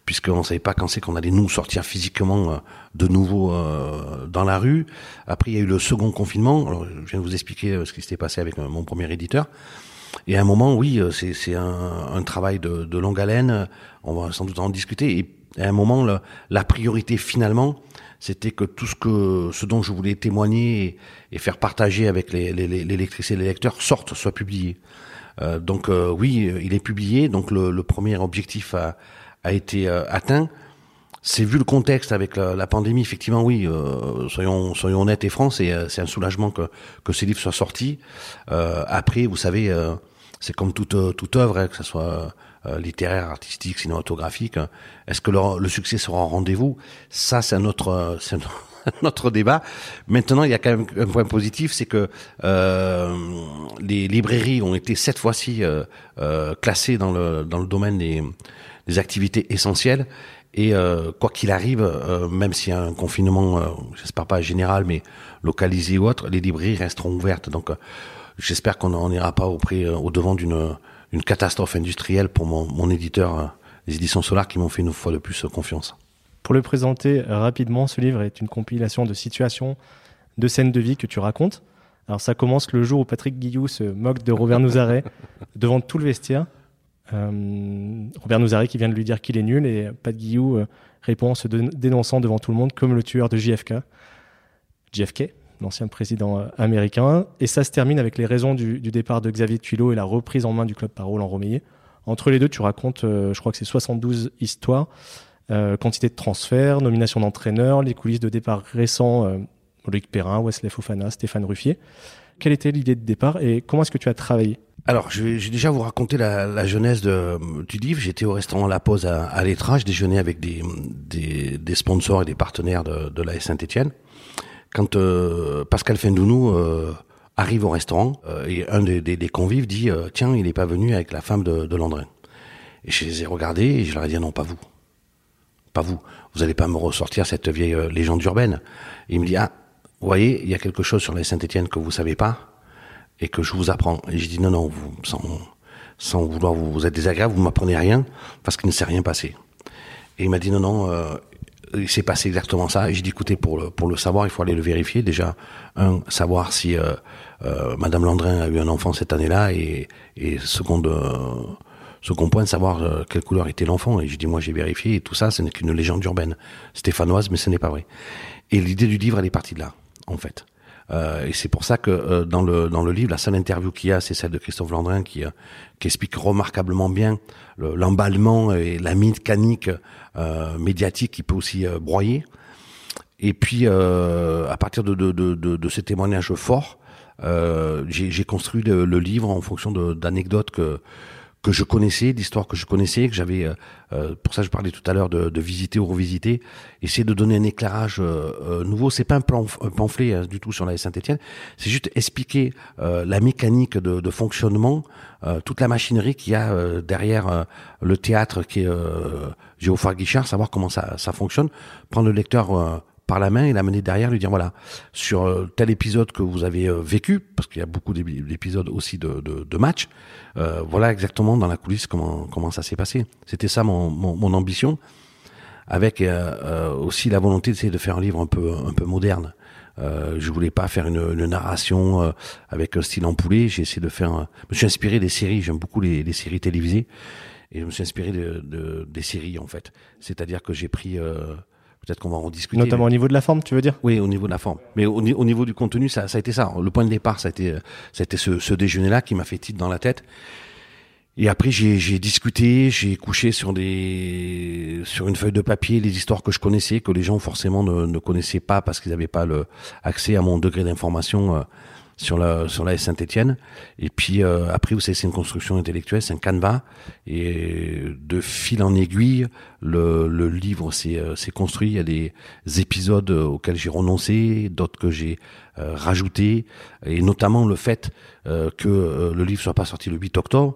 puisqu'on 0.05 0.43
savait 0.43 0.59
pas 0.59 0.73
quand 0.73 0.87
c'est 0.87 1.01
qu'on 1.01 1.15
allait 1.15 1.31
nous 1.31 1.49
sortir 1.49 1.83
physiquement 1.83 2.51
euh, 2.51 2.57
de 2.93 3.07
nouveau 3.07 3.51
euh, 3.51 4.27
dans 4.27 4.43
la 4.43 4.59
rue. 4.59 4.85
Après, 5.27 5.51
il 5.51 5.53
y 5.55 5.57
a 5.57 5.61
eu 5.61 5.65
le 5.65 5.79
second 5.79 6.11
confinement. 6.11 6.67
Alors, 6.67 6.85
je 6.85 7.09
viens 7.09 7.19
de 7.19 7.25
vous 7.25 7.33
expliquer 7.33 7.71
euh, 7.71 7.85
ce 7.85 7.93
qui 7.93 8.01
s'était 8.01 8.17
passé 8.17 8.39
avec 8.41 8.57
mon 8.57 8.83
premier 8.83 9.11
éditeur. 9.11 9.47
Et 10.27 10.37
à 10.37 10.41
un 10.41 10.45
moment, 10.45 10.75
oui, 10.75 11.01
c'est 11.11 11.55
un, 11.55 12.07
un, 12.13 12.23
travail 12.23 12.59
de, 12.59 12.85
de, 12.85 12.97
longue 12.97 13.19
haleine. 13.19 13.67
On 14.03 14.13
va 14.13 14.31
sans 14.31 14.45
doute 14.45 14.59
en 14.59 14.69
discuter. 14.69 15.17
Et 15.17 15.61
à 15.61 15.67
un 15.67 15.73
moment, 15.73 16.07
la 16.49 16.63
priorité 16.63 17.17
finalement, 17.17 17.75
c'était 18.25 18.51
que 18.51 18.63
tout 18.63 18.87
ce 18.87 18.95
que 18.95 19.49
ce 19.53 19.65
dont 19.65 19.81
je 19.81 19.91
voulais 19.93 20.15
témoigner 20.15 20.97
et, 21.31 21.37
faire 21.37 21.57
partager 21.57 22.07
avec 22.07 22.33
les, 22.33 22.53
les, 22.53 22.81
et 22.81 22.85
les 22.85 23.45
lecteurs 23.45 23.81
sorte, 23.81 24.13
soit 24.15 24.33
publié. 24.33 24.77
Euh, 25.41 25.59
donc 25.59 25.89
oui, 25.89 26.51
il 26.61 26.73
est 26.73 26.83
publié. 26.83 27.29
Donc 27.29 27.51
le, 27.51 27.83
premier 27.83 28.17
objectif 28.17 28.73
a, 28.73 28.97
a 29.45 29.53
été 29.53 29.87
euh, 29.87 30.03
atteint. 30.09 30.49
C'est 31.21 31.45
vu 31.45 31.57
le 31.57 31.63
contexte 31.63 32.11
avec 32.11 32.35
la, 32.35 32.67
pandémie, 32.67 33.01
effectivement, 33.01 33.41
oui. 33.41 33.65
Euh, 33.65 34.27
soyons 34.29 34.75
soyons 34.75 35.01
honnêtes 35.01 35.23
et 35.23 35.29
francs, 35.29 35.53
c'est 35.53 35.71
euh, 35.71 35.87
c'est 35.89 36.01
un 36.01 36.05
soulagement 36.05 36.51
que 36.51 36.69
que 37.03 37.13
ces 37.13 37.25
livres 37.25 37.39
soient 37.39 37.51
sortis. 37.51 37.99
après, 38.47 39.25
vous 39.25 39.37
savez, 39.37 39.73
c'est 40.39 40.53
comme 40.53 40.73
toute 40.73 40.95
toute 41.15 41.35
œuvre, 41.35 41.57
hein, 41.57 41.67
que 41.67 41.75
ce 41.75 41.83
soit 41.83 42.33
littéraire, 42.79 43.29
artistique, 43.29 43.79
cinématographique. 43.79 44.57
Hein. 44.57 44.69
Est-ce 45.07 45.21
que 45.21 45.31
le, 45.31 45.69
succès 45.69 45.97
sera 45.97 46.17
en 46.17 46.27
rendez-vous? 46.27 46.77
Ça, 47.09 47.41
c'est 47.41 47.55
un 47.55 47.65
autre 47.65 48.17
c'est 48.19 48.37
notre 49.01 49.31
débat. 49.31 49.61
Maintenant, 50.07 50.43
il 50.43 50.51
y 50.51 50.53
a 50.53 50.59
quand 50.59 50.71
même 50.71 50.87
un 50.97 51.07
point 51.07 51.25
positif, 51.25 51.71
c'est 51.73 51.85
que 51.85 52.09
euh, 52.43 53.15
les 53.79 54.07
librairies 54.07 54.61
ont 54.61 54.75
été 54.75 54.95
cette 54.95 55.19
fois-ci 55.19 55.63
euh, 55.63 56.55
classées 56.61 56.97
dans 56.97 57.11
le 57.11 57.43
dans 57.43 57.59
le 57.59 57.67
domaine 57.67 57.97
des 57.97 58.23
des 58.87 58.99
activités 58.99 59.51
essentielles. 59.53 60.05
Et 60.57 60.73
euh, 60.73 61.11
quoi 61.19 61.29
qu'il 61.29 61.51
arrive, 61.51 61.81
euh, 61.81 62.29
même 62.29 62.53
s'il 62.53 62.71
y 62.71 62.75
a 62.75 62.81
un 62.81 62.93
confinement, 62.93 63.57
euh, 63.57 63.65
j'espère 63.95 64.25
pas 64.25 64.41
général, 64.41 64.85
mais 64.85 65.03
localisé 65.43 65.97
ou 65.97 66.07
autre, 66.07 66.29
les 66.29 66.39
librairies 66.39 66.77
resteront 66.77 67.11
ouvertes. 67.11 67.49
Donc 67.49 67.71
j'espère 68.39 68.77
qu'on 68.77 69.09
n'ira 69.09 69.35
pas 69.35 69.47
auprès, 69.47 69.85
au 69.85 70.11
devant 70.11 70.33
d'une 70.33 70.77
une 71.11 71.23
catastrophe 71.23 71.75
industrielle 71.75 72.29
pour 72.29 72.45
mon, 72.45 72.65
mon 72.65 72.89
éditeur, 72.89 73.57
les 73.87 73.95
éditions 73.95 74.21
Solar, 74.21 74.47
qui 74.47 74.59
m'ont 74.59 74.69
fait 74.69 74.81
une 74.81 74.93
fois 74.93 75.11
de 75.11 75.17
plus 75.17 75.43
confiance. 75.43 75.95
Pour 76.43 76.53
le 76.53 76.61
présenter 76.61 77.21
rapidement, 77.21 77.87
ce 77.87 78.01
livre 78.01 78.21
est 78.21 78.39
une 78.39 78.47
compilation 78.47 79.05
de 79.05 79.13
situations, 79.13 79.77
de 80.37 80.47
scènes 80.47 80.71
de 80.71 80.79
vie 80.79 80.97
que 80.97 81.07
tu 81.07 81.19
racontes. 81.19 81.63
Alors 82.07 82.21
ça 82.21 82.35
commence 82.35 82.71
le 82.71 82.83
jour 82.83 82.99
où 82.99 83.05
Patrick 83.05 83.39
Guillou 83.39 83.67
se 83.67 83.83
moque 83.83 84.23
de 84.23 84.31
Robert 84.31 84.59
Nouzaret 84.59 85.03
devant 85.55 85.81
tout 85.81 85.97
le 85.97 86.05
vestiaire. 86.05 86.45
Euh, 87.13 88.07
Robert 88.21 88.39
Nouzaré 88.39 88.67
qui 88.67 88.77
vient 88.77 88.89
de 88.89 88.93
lui 88.93 89.03
dire 89.03 89.21
qu'il 89.21 89.37
est 89.37 89.43
nul 89.43 89.65
et 89.65 89.89
Pat 90.03 90.15
Guillou 90.15 90.57
euh, 90.57 90.65
répond 91.01 91.31
en 91.31 91.35
se 91.35 91.47
dénonçant 91.47 92.19
devant 92.19 92.39
tout 92.39 92.51
le 92.51 92.57
monde 92.57 92.73
comme 92.73 92.95
le 92.95 93.03
tueur 93.03 93.29
de 93.29 93.37
JFK. 93.37 93.75
JFK, 94.91 95.33
l'ancien 95.61 95.87
président 95.87 96.39
euh, 96.39 96.45
américain. 96.57 97.25
Et 97.39 97.47
ça 97.47 97.63
se 97.63 97.71
termine 97.71 97.99
avec 97.99 98.17
les 98.17 98.25
raisons 98.25 98.55
du, 98.55 98.79
départ 98.79 99.21
de 99.21 99.29
Xavier 99.29 99.59
Tuilot 99.59 99.91
et 99.91 99.95
la 99.95 100.03
reprise 100.03 100.45
en 100.45 100.53
main 100.53 100.65
du 100.65 100.75
club 100.75 100.91
Parole 100.91 101.21
en 101.21 101.27
Romeillet. 101.27 101.63
Entre 102.05 102.29
les 102.29 102.39
deux, 102.39 102.49
tu 102.49 102.61
racontes, 102.61 103.01
je 103.01 103.39
crois 103.39 103.51
que 103.51 103.57
c'est 103.57 103.65
72 103.65 104.31
histoires, 104.39 104.87
quantité 105.49 106.07
de 106.07 106.13
transferts, 106.13 106.79
nomination 106.81 107.19
d'entraîneurs, 107.19 107.81
les 107.81 107.95
coulisses 107.95 108.19
de 108.19 108.29
départ 108.29 108.61
récents, 108.61 109.27
Loïc 109.87 110.11
Perrin, 110.11 110.39
Wesley 110.39 110.69
Fofana, 110.69 111.09
Stéphane 111.09 111.45
Ruffier. 111.45 111.79
Quelle 112.39 112.53
était 112.53 112.71
l'idée 112.71 112.95
de 112.95 113.03
départ 113.03 113.41
et 113.41 113.61
comment 113.61 113.81
est-ce 113.81 113.91
que 113.91 113.97
tu 113.97 114.09
as 114.09 114.13
travaillé? 114.13 114.59
Alors, 114.87 115.09
je 115.09 115.23
vais, 115.23 115.49
déjà 115.49 115.71
vous 115.71 115.79
raconter 115.79 116.15
la, 116.15 116.65
jeunesse 116.67 117.01
de, 117.01 117.39
du 117.67 117.77
livre. 117.77 117.99
J'étais 117.99 118.25
au 118.25 118.33
restaurant 118.33 118.67
La 118.67 118.79
Pause 118.79 119.07
à, 119.07 119.25
à 119.29 119.43
déjeunais 119.43 120.19
avec 120.19 120.39
des, 120.39 121.75
sponsors 121.75 122.21
et 122.21 122.25
des 122.25 122.35
partenaires 122.35 122.83
de, 122.83 123.09
de 123.09 123.23
la 123.23 123.39
Saint-Etienne. 123.39 123.91
Quand 124.75 124.97
euh, 124.97 125.63
Pascal 125.63 125.95
Fendounou 125.95 126.49
euh, 126.49 126.93
arrive 127.37 127.63
au 127.63 127.69
restaurant, 127.69 128.19
euh, 128.27 128.45
et 128.45 128.67
un 128.69 128.81
des, 128.83 129.29
convives 129.29 129.67
dit 129.67 129.89
Tiens, 130.13 130.35
il 130.35 130.43
n'est 130.43 130.51
pas 130.51 130.65
venu 130.65 130.93
avec 130.93 131.13
la 131.13 131.21
femme 131.21 131.43
de, 131.43 131.65
de. 131.65 131.79
Et 132.83 132.91
je 132.91 133.05
les 133.05 133.23
ai 133.23 133.25
regardés 133.25 133.63
et 133.63 133.85
je 133.85 133.93
leur 133.93 134.03
ai 134.03 134.09
dit 134.09 134.19
Non, 134.19 134.33
pas 134.33 134.43
vous. 134.43 134.59
Pas 135.71 135.79
vous. 135.79 136.01
Vous 136.33 136.41
n'allez 136.41 136.53
pas 136.53 136.67
me 136.67 136.75
ressortir 136.75 137.25
cette 137.25 137.47
vieille 137.47 137.77
légende 137.89 138.21
urbaine. 138.23 138.59
Il 139.07 139.21
me 139.21 139.25
dit 139.25 139.37
Ah, 139.37 139.53
vous 140.01 140.07
voyez, 140.07 140.43
il 140.43 140.49
y 140.49 140.53
a 140.53 140.57
quelque 140.57 140.83
chose 140.83 141.01
sur 141.01 141.13
la 141.13 141.23
Saint-Etienne 141.23 141.69
que 141.69 141.79
vous 141.79 141.91
savez 141.91 142.17
pas 142.17 142.37
et 143.21 143.29
que 143.29 143.43
je 143.43 143.53
vous 143.53 143.69
apprends. 143.69 144.01
Et 144.11 144.17
j'ai 144.17 144.27
dit 144.27 144.41
non, 144.41 144.51
non, 144.51 144.67
vous, 144.67 144.93
sans, 145.05 145.21
sans 145.97 146.25
vouloir 146.25 146.53
vous, 146.53 146.69
vous 146.73 146.85
êtes 146.85 146.93
désagréable, 146.93 147.33
vous 147.33 147.41
m'apprenez 147.41 147.77
rien 147.77 148.05
parce 148.43 148.57
qu'il 148.57 148.67
ne 148.67 148.73
s'est 148.73 148.83
rien 148.83 149.03
passé. 149.03 149.37
Et 150.19 150.25
il 150.25 150.29
m'a 150.29 150.39
dit 150.39 150.51
non, 150.51 150.59
non, 150.59 151.17
il 151.77 151.89
s'est 151.89 152.03
passé 152.03 152.27
exactement 152.27 152.69
ça. 152.69 152.91
J'ai 152.91 153.01
dit 153.01 153.09
écoutez, 153.09 153.35
pour 153.35 153.57
le, 153.57 153.69
pour 153.69 153.87
le 153.87 153.95
savoir, 153.95 154.25
il 154.25 154.29
faut 154.29 154.41
aller 154.41 154.55
le 154.55 154.61
vérifier. 154.61 155.01
Déjà, 155.01 155.35
un, 155.75 156.01
savoir 156.07 156.53
si 156.53 156.77
euh, 156.77 156.93
euh, 157.43 157.75
Madame 157.77 158.05
Landrin 158.05 158.41
a 158.41 158.47
eu 158.47 158.59
un 158.59 158.67
enfant 158.67 158.93
cette 158.93 159.13
année-là 159.13 159.53
et, 159.53 159.87
et 160.17 160.37
seconde, 160.39 160.87
euh, 160.87 161.43
second 162.01 162.29
point, 162.29 162.45
savoir 162.45 163.05
quelle 163.09 163.23
couleur 163.23 163.47
était 163.47 163.65
l'enfant. 163.65 163.99
Et 163.99 164.07
j'ai 164.07 164.17
dit 164.17 164.27
moi 164.27 164.39
j'ai 164.39 164.53
vérifié 164.53 164.95
et 164.95 165.01
tout 165.01 165.15
ça, 165.15 165.31
ce 165.31 165.41
n'est 165.41 165.51
qu'une 165.51 165.71
légende 165.71 166.03
urbaine 166.03 166.35
stéphanoise, 166.73 167.29
mais 167.29 167.37
ce 167.37 167.49
n'est 167.49 167.59
pas 167.59 167.69
vrai. 167.69 167.85
Et 168.51 168.59
l'idée 168.59 168.87
du 168.87 168.97
livre, 168.97 169.19
elle 169.19 169.25
est 169.25 169.31
partie 169.31 169.55
de 169.55 169.59
là, 169.59 169.73
en 170.07 170.17
fait. 170.17 170.45
Euh, 170.91 171.25
et 171.25 171.33
c'est 171.33 171.49
pour 171.49 171.63
ça 171.63 171.77
que 171.77 171.89
euh, 171.89 172.25
dans 172.25 172.43
le 172.43 172.69
dans 172.69 172.83
le 172.83 172.91
livre, 172.91 173.09
la 173.09 173.17
seule 173.17 173.35
interview 173.35 173.71
qu'il 173.71 173.89
y 173.89 173.93
a, 173.93 174.01
c'est 174.01 174.13
celle 174.13 174.31
de 174.31 174.37
Christophe 174.37 174.69
Landrin 174.71 175.03
qui 175.03 175.25
euh, 175.25 175.31
qui 175.79 175.87
explique 175.87 176.15
remarquablement 176.15 176.89
bien 176.89 177.19
l'emballement 177.57 178.53
et 178.53 178.77
la 178.77 178.95
mécanique 178.95 179.69
médiatique 180.59 181.11
qui 181.11 181.23
peut 181.23 181.35
aussi 181.35 181.65
broyer. 181.81 182.25
Et 183.19 183.33
puis 183.33 183.65
à 183.67 184.57
partir 184.59 184.83
de 184.83 184.93
de, 184.93 185.11
de, 185.11 185.35
de, 185.35 185.69
ces 185.69 185.81
témoignages 185.81 186.33
forts, 186.33 186.77
j'ai 187.87 188.23
construit 188.25 188.61
le, 188.61 188.99
livre 188.99 189.29
en 189.29 189.39
fonction 189.39 189.71
d'anecdotes 189.71 190.51
que 190.51 190.81
que 191.45 191.51
je 191.51 191.63
connaissais, 191.63 192.11
d'histoires 192.11 192.47
que 192.47 192.55
je 192.55 192.65
connaissais, 192.65 193.07
que 193.07 193.13
j'avais. 193.13 193.47
pour 194.23 194.33
ça, 194.33 194.41
je 194.41 194.49
parlais 194.49 194.71
tout 194.71 194.81
à 194.89 194.93
l'heure 194.93 195.09
de, 195.09 195.29
de, 195.29 195.41
visiter 195.41 195.77
ou 195.77 195.85
revisiter. 195.85 196.41
Essayer 196.81 197.03
de 197.03 197.13
donner 197.13 197.35
un 197.37 197.43
éclairage 197.43 198.01
nouveau. 198.65 198.89
C'est 198.89 199.03
pas 199.03 199.17
un, 199.17 199.21
plan, 199.21 199.45
un 199.61 199.69
pamphlet 199.69 200.25
du 200.25 200.39
tout 200.39 200.51
sur 200.51 200.65
la 200.65 200.75
Saint-Étienne. 200.75 201.19
C'est 201.57 201.69
juste 201.69 201.91
expliquer 201.93 202.51
la 202.79 203.19
mécanique 203.19 203.77
de, 203.77 204.01
de 204.01 204.09
fonctionnement, 204.09 204.83
toute 205.45 205.61
la 205.61 205.67
machinerie 205.67 206.15
qu'il 206.15 206.33
y 206.33 206.35
a 206.35 206.81
derrière 206.81 207.45
le 207.79 207.97
théâtre 207.97 208.41
qui 208.41 208.61
est 208.61 208.69
Géophore 209.59 209.93
Guichard, 209.93 210.25
savoir 210.25 210.49
comment 210.49 210.69
ça, 210.69 210.97
ça 210.97 211.11
fonctionne, 211.11 211.49
prendre 211.91 212.07
le 212.07 212.13
lecteur 212.13 212.81
par 213.07 213.19
la 213.19 213.29
main 213.29 213.45
et 213.45 213.53
l'amener 213.53 213.81
derrière, 213.81 214.09
lui 214.09 214.19
dire 214.19 214.29
voilà, 214.29 214.53
sur 214.93 215.23
euh, 215.23 215.51
tel 215.55 215.69
épisode 215.69 216.11
que 216.11 216.23
vous 216.23 216.43
avez 216.43 216.67
euh, 216.67 216.81
vécu, 216.81 217.19
parce 217.19 217.47
qu'il 217.47 217.59
y 217.59 217.63
a 217.63 217.67
beaucoup 217.67 217.93
d'épisodes 217.93 218.69
aussi 218.69 218.97
de, 218.97 219.21
de, 219.21 219.43
de 219.43 219.57
matchs, 219.57 219.87
euh, 220.37 220.61
voilà 220.67 220.91
exactement 220.91 221.37
dans 221.37 221.47
la 221.47 221.57
coulisse 221.57 221.87
comment, 221.87 222.27
comment 222.27 222.51
ça 222.51 222.63
s'est 222.63 222.75
passé. 222.75 223.05
C'était 223.25 223.47
ça 223.47 223.63
mon, 223.63 223.89
mon, 223.89 224.15
mon, 224.15 224.33
ambition, 224.33 224.77
avec 225.67 226.03
aussi 226.77 227.09
la 227.09 227.17
volonté 227.17 227.51
d'essayer 227.51 227.71
de 227.71 227.77
faire 227.79 227.97
un 227.97 228.01
livre 228.01 228.19
un 228.19 228.27
peu, 228.27 228.53
un 228.53 228.73
peu 228.73 228.85
moderne. 228.85 229.33
Euh, 229.79 230.17
je 230.19 230.31
voulais 230.31 230.51
pas 230.51 230.67
faire 230.67 230.85
une, 230.85 231.13
une 231.17 231.25
narration 231.25 232.13
avec 232.49 232.77
un 232.77 232.83
style 232.83 233.03
poulet. 233.17 233.47
J'ai 233.47 233.63
essayé 233.63 233.81
de 233.81 233.89
faire. 233.89 234.27
Je 234.43 234.47
me 234.51 234.55
suis 234.55 234.65
inspiré 234.67 234.99
des 234.99 235.09
séries. 235.09 235.41
J'aime 235.41 235.57
beaucoup 235.57 235.81
les, 235.81 236.03
les, 236.03 236.13
séries 236.13 236.39
télévisées 236.39 236.85
et 237.51 237.61
je 237.61 237.65
me 237.65 237.71
suis 237.71 237.81
inspiré 237.81 238.11
de, 238.11 238.41
de 238.43 238.85
des 238.87 239.01
séries 239.01 239.39
en 239.39 239.47
fait. 239.47 239.71
C'est-à-dire 239.99 240.43
que 240.43 240.53
j'ai 240.53 240.67
pris 240.67 240.99
Peut-être 241.85 241.99
qu'on 241.99 242.09
va 242.09 242.17
en 242.17 242.29
discuter. 242.29 242.57
Notamment 242.61 242.85
au 242.85 242.89
niveau 242.89 243.07
de 243.07 243.13
la 243.13 243.21
forme, 243.21 243.43
tu 243.43 243.53
veux 243.53 243.61
dire? 243.61 243.75
Oui, 243.83 243.99
au 243.99 244.07
niveau 244.07 244.25
de 244.25 244.31
la 244.31 244.37
forme. 244.37 244.57
Mais 244.75 244.85
au, 244.85 245.01
niveau 245.01 245.45
du 245.45 245.53
contenu, 245.53 245.87
ça, 245.87 246.07
ça, 246.07 246.17
a 246.17 246.19
été 246.19 246.31
ça. 246.31 246.51
Le 246.59 246.71
point 246.71 246.83
de 246.83 246.89
départ, 246.89 247.19
ça 247.19 247.27
a 247.27 247.29
été, 247.29 247.53
ça 247.93 248.01
a 248.01 248.03
été 248.03 248.17
ce, 248.17 248.39
ce 248.39 248.53
déjeuner-là 248.53 249.01
qui 249.01 249.13
m'a 249.13 249.23
fait 249.23 249.37
titre 249.37 249.59
dans 249.59 249.69
la 249.69 249.77
tête. 249.77 250.03
Et 251.17 251.29
après, 251.29 251.49
j'ai 251.49 251.99
discuté, 251.99 252.69
j'ai 252.69 252.97
couché 252.97 253.31
sur 253.31 253.53
des, 253.53 254.81
sur 254.83 255.07
une 255.07 255.15
feuille 255.15 255.31
de 255.31 255.41
papier 255.41 255.79
les 255.79 255.95
histoires 255.95 256.23
que 256.23 256.31
je 256.31 256.39
connaissais, 256.39 256.81
que 256.81 256.91
les 256.91 257.03
gens 257.03 257.19
forcément 257.19 257.63
ne, 257.63 257.85
ne 257.85 257.99
connaissaient 257.99 258.41
pas 258.41 258.61
parce 258.61 258.81
qu'ils 258.81 258.91
n'avaient 258.91 259.07
pas 259.07 259.25
le 259.25 259.45
accès 259.83 260.17
à 260.17 260.21
mon 260.21 260.37
degré 260.39 260.65
d'information. 260.65 261.37
Euh, 261.37 261.41
sur 261.97 262.17
la 262.17 262.47
sur 262.47 262.63
la 262.65 262.77
Saint-Étienne. 262.77 263.37
Et 263.79 263.89
puis 263.89 264.23
euh, 264.23 264.53
après, 264.53 264.75
vous 264.75 264.81
savez, 264.81 264.95
c'est 264.95 265.07
une 265.07 265.13
construction 265.13 265.57
intellectuelle, 265.57 266.01
c'est 266.01 266.13
un 266.13 266.17
canevas. 266.17 266.61
Et 267.07 267.83
de 267.99 268.21
fil 268.21 268.63
en 268.63 268.75
aiguille, 268.75 269.27
le, 269.61 270.07
le 270.07 270.29
livre 270.29 270.71
s'est 270.71 270.97
euh, 270.97 271.15
construit. 271.33 271.69
Il 271.69 271.73
y 271.73 271.79
a 271.79 271.83
des 271.83 272.13
épisodes 272.57 273.09
auxquels 273.09 273.55
j'ai 273.55 273.69
renoncé, 273.69 274.49
d'autres 274.49 274.79
que 274.79 274.91
j'ai 274.91 275.19
euh, 275.57 275.73
rajoutés, 275.75 276.45
et 276.85 277.01
notamment 277.01 277.45
le 277.45 277.55
fait 277.55 277.91
euh, 278.27 278.49
que 278.55 279.11
le 279.15 279.23
livre 279.23 279.41
soit 279.41 279.53
pas 279.53 279.65
sorti 279.65 279.89
le 279.89 279.97
8 279.97 280.17
octobre. 280.17 280.55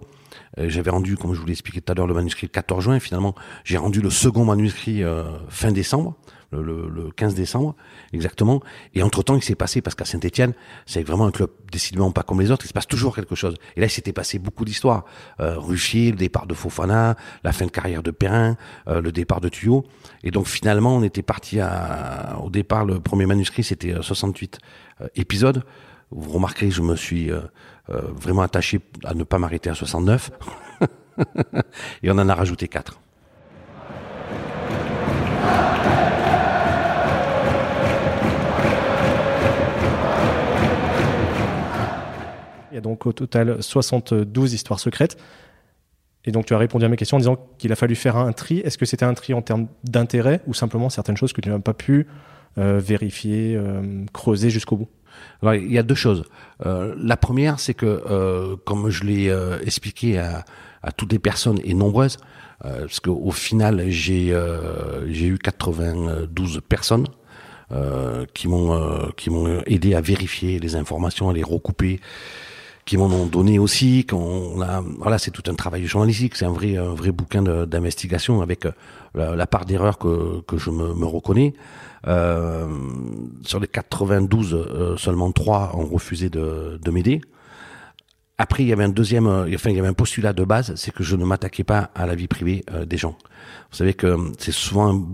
J'avais 0.57 0.89
rendu, 0.89 1.15
comme 1.15 1.33
je 1.33 1.39
vous 1.39 1.45
l'ai 1.45 1.53
expliqué 1.53 1.79
tout 1.79 1.91
à 1.91 1.95
l'heure, 1.95 2.07
le 2.07 2.13
manuscrit 2.13 2.47
le 2.47 2.51
14 2.51 2.83
juin. 2.83 2.99
Finalement, 2.99 3.33
j'ai 3.63 3.77
rendu 3.77 4.01
le 4.01 4.09
second 4.09 4.45
manuscrit 4.45 5.03
fin 5.47 5.71
décembre 5.71 6.15
le, 6.51 6.89
le, 6.89 7.11
15 7.11 7.35
décembre, 7.35 7.75
exactement. 8.13 8.61
Et 8.93 9.03
entre-temps, 9.03 9.35
il 9.35 9.43
s'est 9.43 9.55
passé, 9.55 9.81
parce 9.81 9.95
qu'à 9.95 10.05
Saint-Etienne, 10.05 10.53
c'est 10.85 11.03
vraiment 11.03 11.25
un 11.25 11.31
club 11.31 11.49
décidément 11.71 12.11
pas 12.11 12.23
comme 12.23 12.41
les 12.41 12.51
autres, 12.51 12.65
il 12.65 12.69
se 12.69 12.73
passe 12.73 12.87
toujours 12.87 13.15
quelque 13.15 13.35
chose. 13.35 13.55
Et 13.75 13.81
là, 13.81 13.87
il 13.87 13.91
s'était 13.91 14.13
passé 14.13 14.39
beaucoup 14.39 14.65
d'histoires. 14.65 15.05
Euh, 15.39 15.55
le 15.59 16.11
départ 16.11 16.47
de 16.47 16.53
Fofana, 16.53 17.15
la 17.43 17.51
fin 17.51 17.65
de 17.65 17.71
carrière 17.71 18.03
de 18.03 18.11
Perrin, 18.11 18.57
euh, 18.87 19.01
le 19.01 19.11
départ 19.11 19.41
de 19.41 19.49
Tuyau. 19.49 19.85
Et 20.23 20.31
donc 20.31 20.47
finalement, 20.47 20.95
on 20.95 21.03
était 21.03 21.21
parti 21.21 21.59
à... 21.59 22.39
Au 22.43 22.49
départ, 22.49 22.85
le 22.85 22.99
premier 22.99 23.25
manuscrit, 23.25 23.63
c'était 23.63 23.95
68 24.01 24.59
euh, 25.01 25.05
euh, 25.05 25.07
épisodes. 25.15 25.63
Vous 26.11 26.31
remarquerez, 26.31 26.71
je 26.71 26.81
me 26.81 26.95
suis 26.95 27.31
euh, 27.31 27.41
vraiment 27.87 28.41
attaché 28.41 28.81
à 29.03 29.13
ne 29.13 29.23
pas 29.23 29.39
m'arrêter 29.39 29.69
à 29.69 29.75
69. 29.75 30.31
et 32.03 32.11
on 32.11 32.17
en 32.17 32.29
a 32.29 32.35
rajouté 32.35 32.67
4. 32.67 32.99
Au 43.07 43.13
total 43.13 43.61
72 43.61 44.53
histoires 44.53 44.79
secrètes. 44.79 45.17
Et 46.25 46.31
donc 46.31 46.45
tu 46.45 46.53
as 46.53 46.57
répondu 46.57 46.85
à 46.85 46.89
mes 46.89 46.97
questions 46.97 47.17
en 47.17 47.19
disant 47.19 47.37
qu'il 47.57 47.71
a 47.71 47.75
fallu 47.75 47.95
faire 47.95 48.17
un 48.17 48.31
tri. 48.33 48.59
Est-ce 48.59 48.77
que 48.77 48.85
c'était 48.85 49.05
un 49.05 49.13
tri 49.13 49.33
en 49.33 49.41
termes 49.41 49.67
d'intérêt 49.83 50.41
ou 50.47 50.53
simplement 50.53 50.89
certaines 50.89 51.17
choses 51.17 51.33
que 51.33 51.41
tu 51.41 51.49
n'as 51.49 51.59
pas 51.59 51.73
pu 51.73 52.07
euh, 52.57 52.79
vérifier, 52.83 53.55
euh, 53.55 54.05
creuser 54.13 54.49
jusqu'au 54.49 54.77
bout? 54.77 54.89
Il 55.43 55.71
y 55.71 55.77
a 55.77 55.83
deux 55.83 55.95
choses. 55.95 56.23
Euh, 56.65 56.95
la 56.97 57.17
première, 57.17 57.59
c'est 57.59 57.73
que, 57.73 58.55
comme 58.65 58.89
je 58.89 59.03
l'ai 59.03 59.35
expliqué 59.65 60.17
à, 60.19 60.45
toutes 60.95 61.11
les 61.11 61.19
personnes 61.19 61.59
et 61.63 61.73
nombreuses, 61.73 62.17
parce 62.61 62.99
qu'au 62.99 63.31
final, 63.31 63.89
j'ai 63.89 64.37
j'ai 65.07 65.25
eu 65.25 65.37
92 65.37 66.61
personnes 66.67 67.07
qui 68.33 68.47
m'ont 68.47 69.11
qui 69.17 69.29
m'ont 69.29 69.61
aidé 69.65 69.93
à 69.93 70.01
vérifier 70.01 70.59
les 70.59 70.75
informations, 70.75 71.29
à 71.29 71.33
les 71.33 71.43
recouper, 71.43 71.99
qui 72.89 72.97
m'en 72.97 73.05
ont 73.05 73.27
donné 73.27 73.59
aussi. 73.59 74.03
Qu'on 74.03 74.59
a, 74.61 74.81
voilà, 74.97 75.19
c'est 75.19 75.29
tout 75.29 75.43
un 75.45 75.53
travail 75.53 75.85
journalistique. 75.85 76.35
C'est 76.35 76.45
un 76.45 76.51
vrai, 76.51 76.75
un 76.75 76.95
vrai 76.95 77.11
bouquin 77.11 77.43
d'investigation 77.43 78.41
avec 78.41 78.65
euh, 78.65 78.71
la, 79.13 79.45
part 79.45 79.67
d'erreur 79.67 79.99
que, 79.99 80.41
que 80.47 80.57
je 80.57 80.71
me, 80.71 80.95
me 80.95 81.05
reconnais. 81.05 81.53
Euh, 82.07 82.65
sur 83.45 83.59
les 83.59 83.67
92, 83.67 84.55
euh, 84.55 84.97
seulement 84.97 85.31
3 85.31 85.73
ont 85.75 85.85
refusé 85.85 86.31
de, 86.31 86.79
de 86.83 86.91
m'aider. 86.91 87.21
Après, 88.41 88.63
il 88.63 88.69
y 88.69 88.73
avait 88.73 88.85
un 88.85 88.89
deuxième, 88.89 89.27
euh, 89.27 89.51
enfin, 89.53 89.69
il 89.69 89.75
y 89.75 89.79
avait 89.79 89.87
un 89.87 89.93
postulat 89.93 90.33
de 90.33 90.43
base, 90.43 90.73
c'est 90.75 90.91
que 90.91 91.03
je 91.03 91.15
ne 91.15 91.25
m'attaquais 91.25 91.63
pas 91.63 91.91
à 91.93 92.07
la 92.07 92.15
vie 92.15 92.27
privée 92.27 92.63
des 92.87 92.97
gens. 92.97 93.15
Vous 93.71 93.77
savez 93.77 93.93
que 93.93 94.15
c'est 94.39 94.53
souvent 94.53 95.07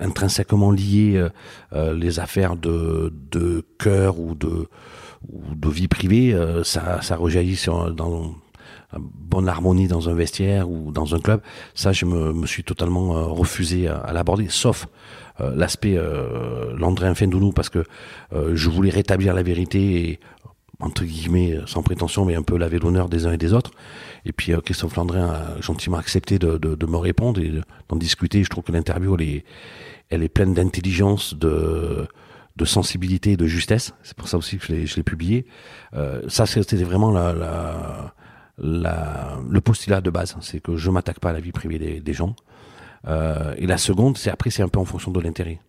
intrinsèquement 0.00 0.72
lié 0.72 1.24
les 1.72 2.18
affaires 2.18 2.56
de, 2.56 3.12
de 3.30 3.64
cœur 3.78 4.18
ou 4.18 4.34
de 4.34 4.68
vie 5.68 5.88
privée, 5.88 6.34
euh, 6.34 6.64
ça, 6.64 7.00
ça 7.02 7.16
rejaillit 7.16 7.56
sur, 7.56 7.92
dans 7.92 8.34
bonne 8.98 9.48
harmonie 9.48 9.88
dans 9.88 10.08
un 10.08 10.14
vestiaire 10.14 10.68
ou 10.68 10.92
dans 10.92 11.14
un 11.14 11.18
club. 11.18 11.40
Ça, 11.74 11.92
je 11.92 12.04
me, 12.04 12.46
suis 12.46 12.64
totalement 12.64 13.16
euh, 13.16 13.24
refusé 13.24 13.88
à, 13.88 14.12
l'aborder, 14.12 14.48
sauf 14.48 14.86
euh, 15.40 15.54
l'aspect 15.54 15.96
euh, 15.96 16.76
Landrin 16.76 17.14
Fendounou, 17.14 17.52
parce 17.52 17.68
que 17.68 17.84
je 18.54 18.70
voulais 18.70 18.90
rétablir 18.90 19.34
la 19.34 19.42
vérité 19.42 20.20
entre 20.82 21.04
guillemets, 21.04 21.58
sans 21.66 21.82
prétention, 21.82 22.24
mais 22.24 22.34
un 22.34 22.42
peu 22.42 22.58
laver 22.58 22.78
l'honneur 22.78 23.08
des 23.08 23.26
uns 23.26 23.32
et 23.32 23.38
des 23.38 23.52
autres. 23.52 23.70
Et 24.24 24.32
puis 24.32 24.52
Christophe 24.64 24.96
Landrin 24.96 25.28
a 25.30 25.60
gentiment 25.60 25.96
accepté 25.96 26.38
de, 26.38 26.58
de, 26.58 26.74
de 26.74 26.86
me 26.86 26.96
répondre 26.96 27.40
et 27.40 27.52
d'en 27.88 27.96
discuter. 27.96 28.42
Je 28.44 28.50
trouve 28.50 28.64
que 28.64 28.72
l'interview, 28.72 29.14
elle 29.14 29.22
est, 29.22 29.44
elle 30.10 30.22
est 30.22 30.28
pleine 30.28 30.54
d'intelligence, 30.54 31.34
de, 31.34 32.06
de 32.56 32.64
sensibilité 32.64 33.32
et 33.32 33.36
de 33.36 33.46
justesse. 33.46 33.94
C'est 34.02 34.16
pour 34.16 34.28
ça 34.28 34.36
aussi 34.36 34.58
que 34.58 34.86
je 34.86 34.96
l'ai 34.96 35.02
publié. 35.02 35.46
Euh, 35.94 36.22
ça, 36.28 36.46
c'était 36.46 36.76
vraiment 36.84 37.10
la, 37.12 37.32
la, 37.32 38.14
la, 38.58 39.38
le 39.48 39.60
postulat 39.60 40.00
de 40.00 40.10
base. 40.10 40.36
C'est 40.40 40.60
que 40.60 40.76
je 40.76 40.90
m'attaque 40.90 41.20
pas 41.20 41.30
à 41.30 41.32
la 41.32 41.40
vie 41.40 41.52
privée 41.52 41.78
des, 41.78 42.00
des 42.00 42.12
gens. 42.12 42.34
Euh, 43.06 43.54
et 43.56 43.66
la 43.66 43.78
seconde, 43.78 44.18
c'est 44.18 44.30
après, 44.30 44.50
c'est 44.50 44.62
un 44.62 44.68
peu 44.68 44.80
en 44.80 44.84
fonction 44.84 45.10
de 45.10 45.20
l'intérêt. 45.20 45.60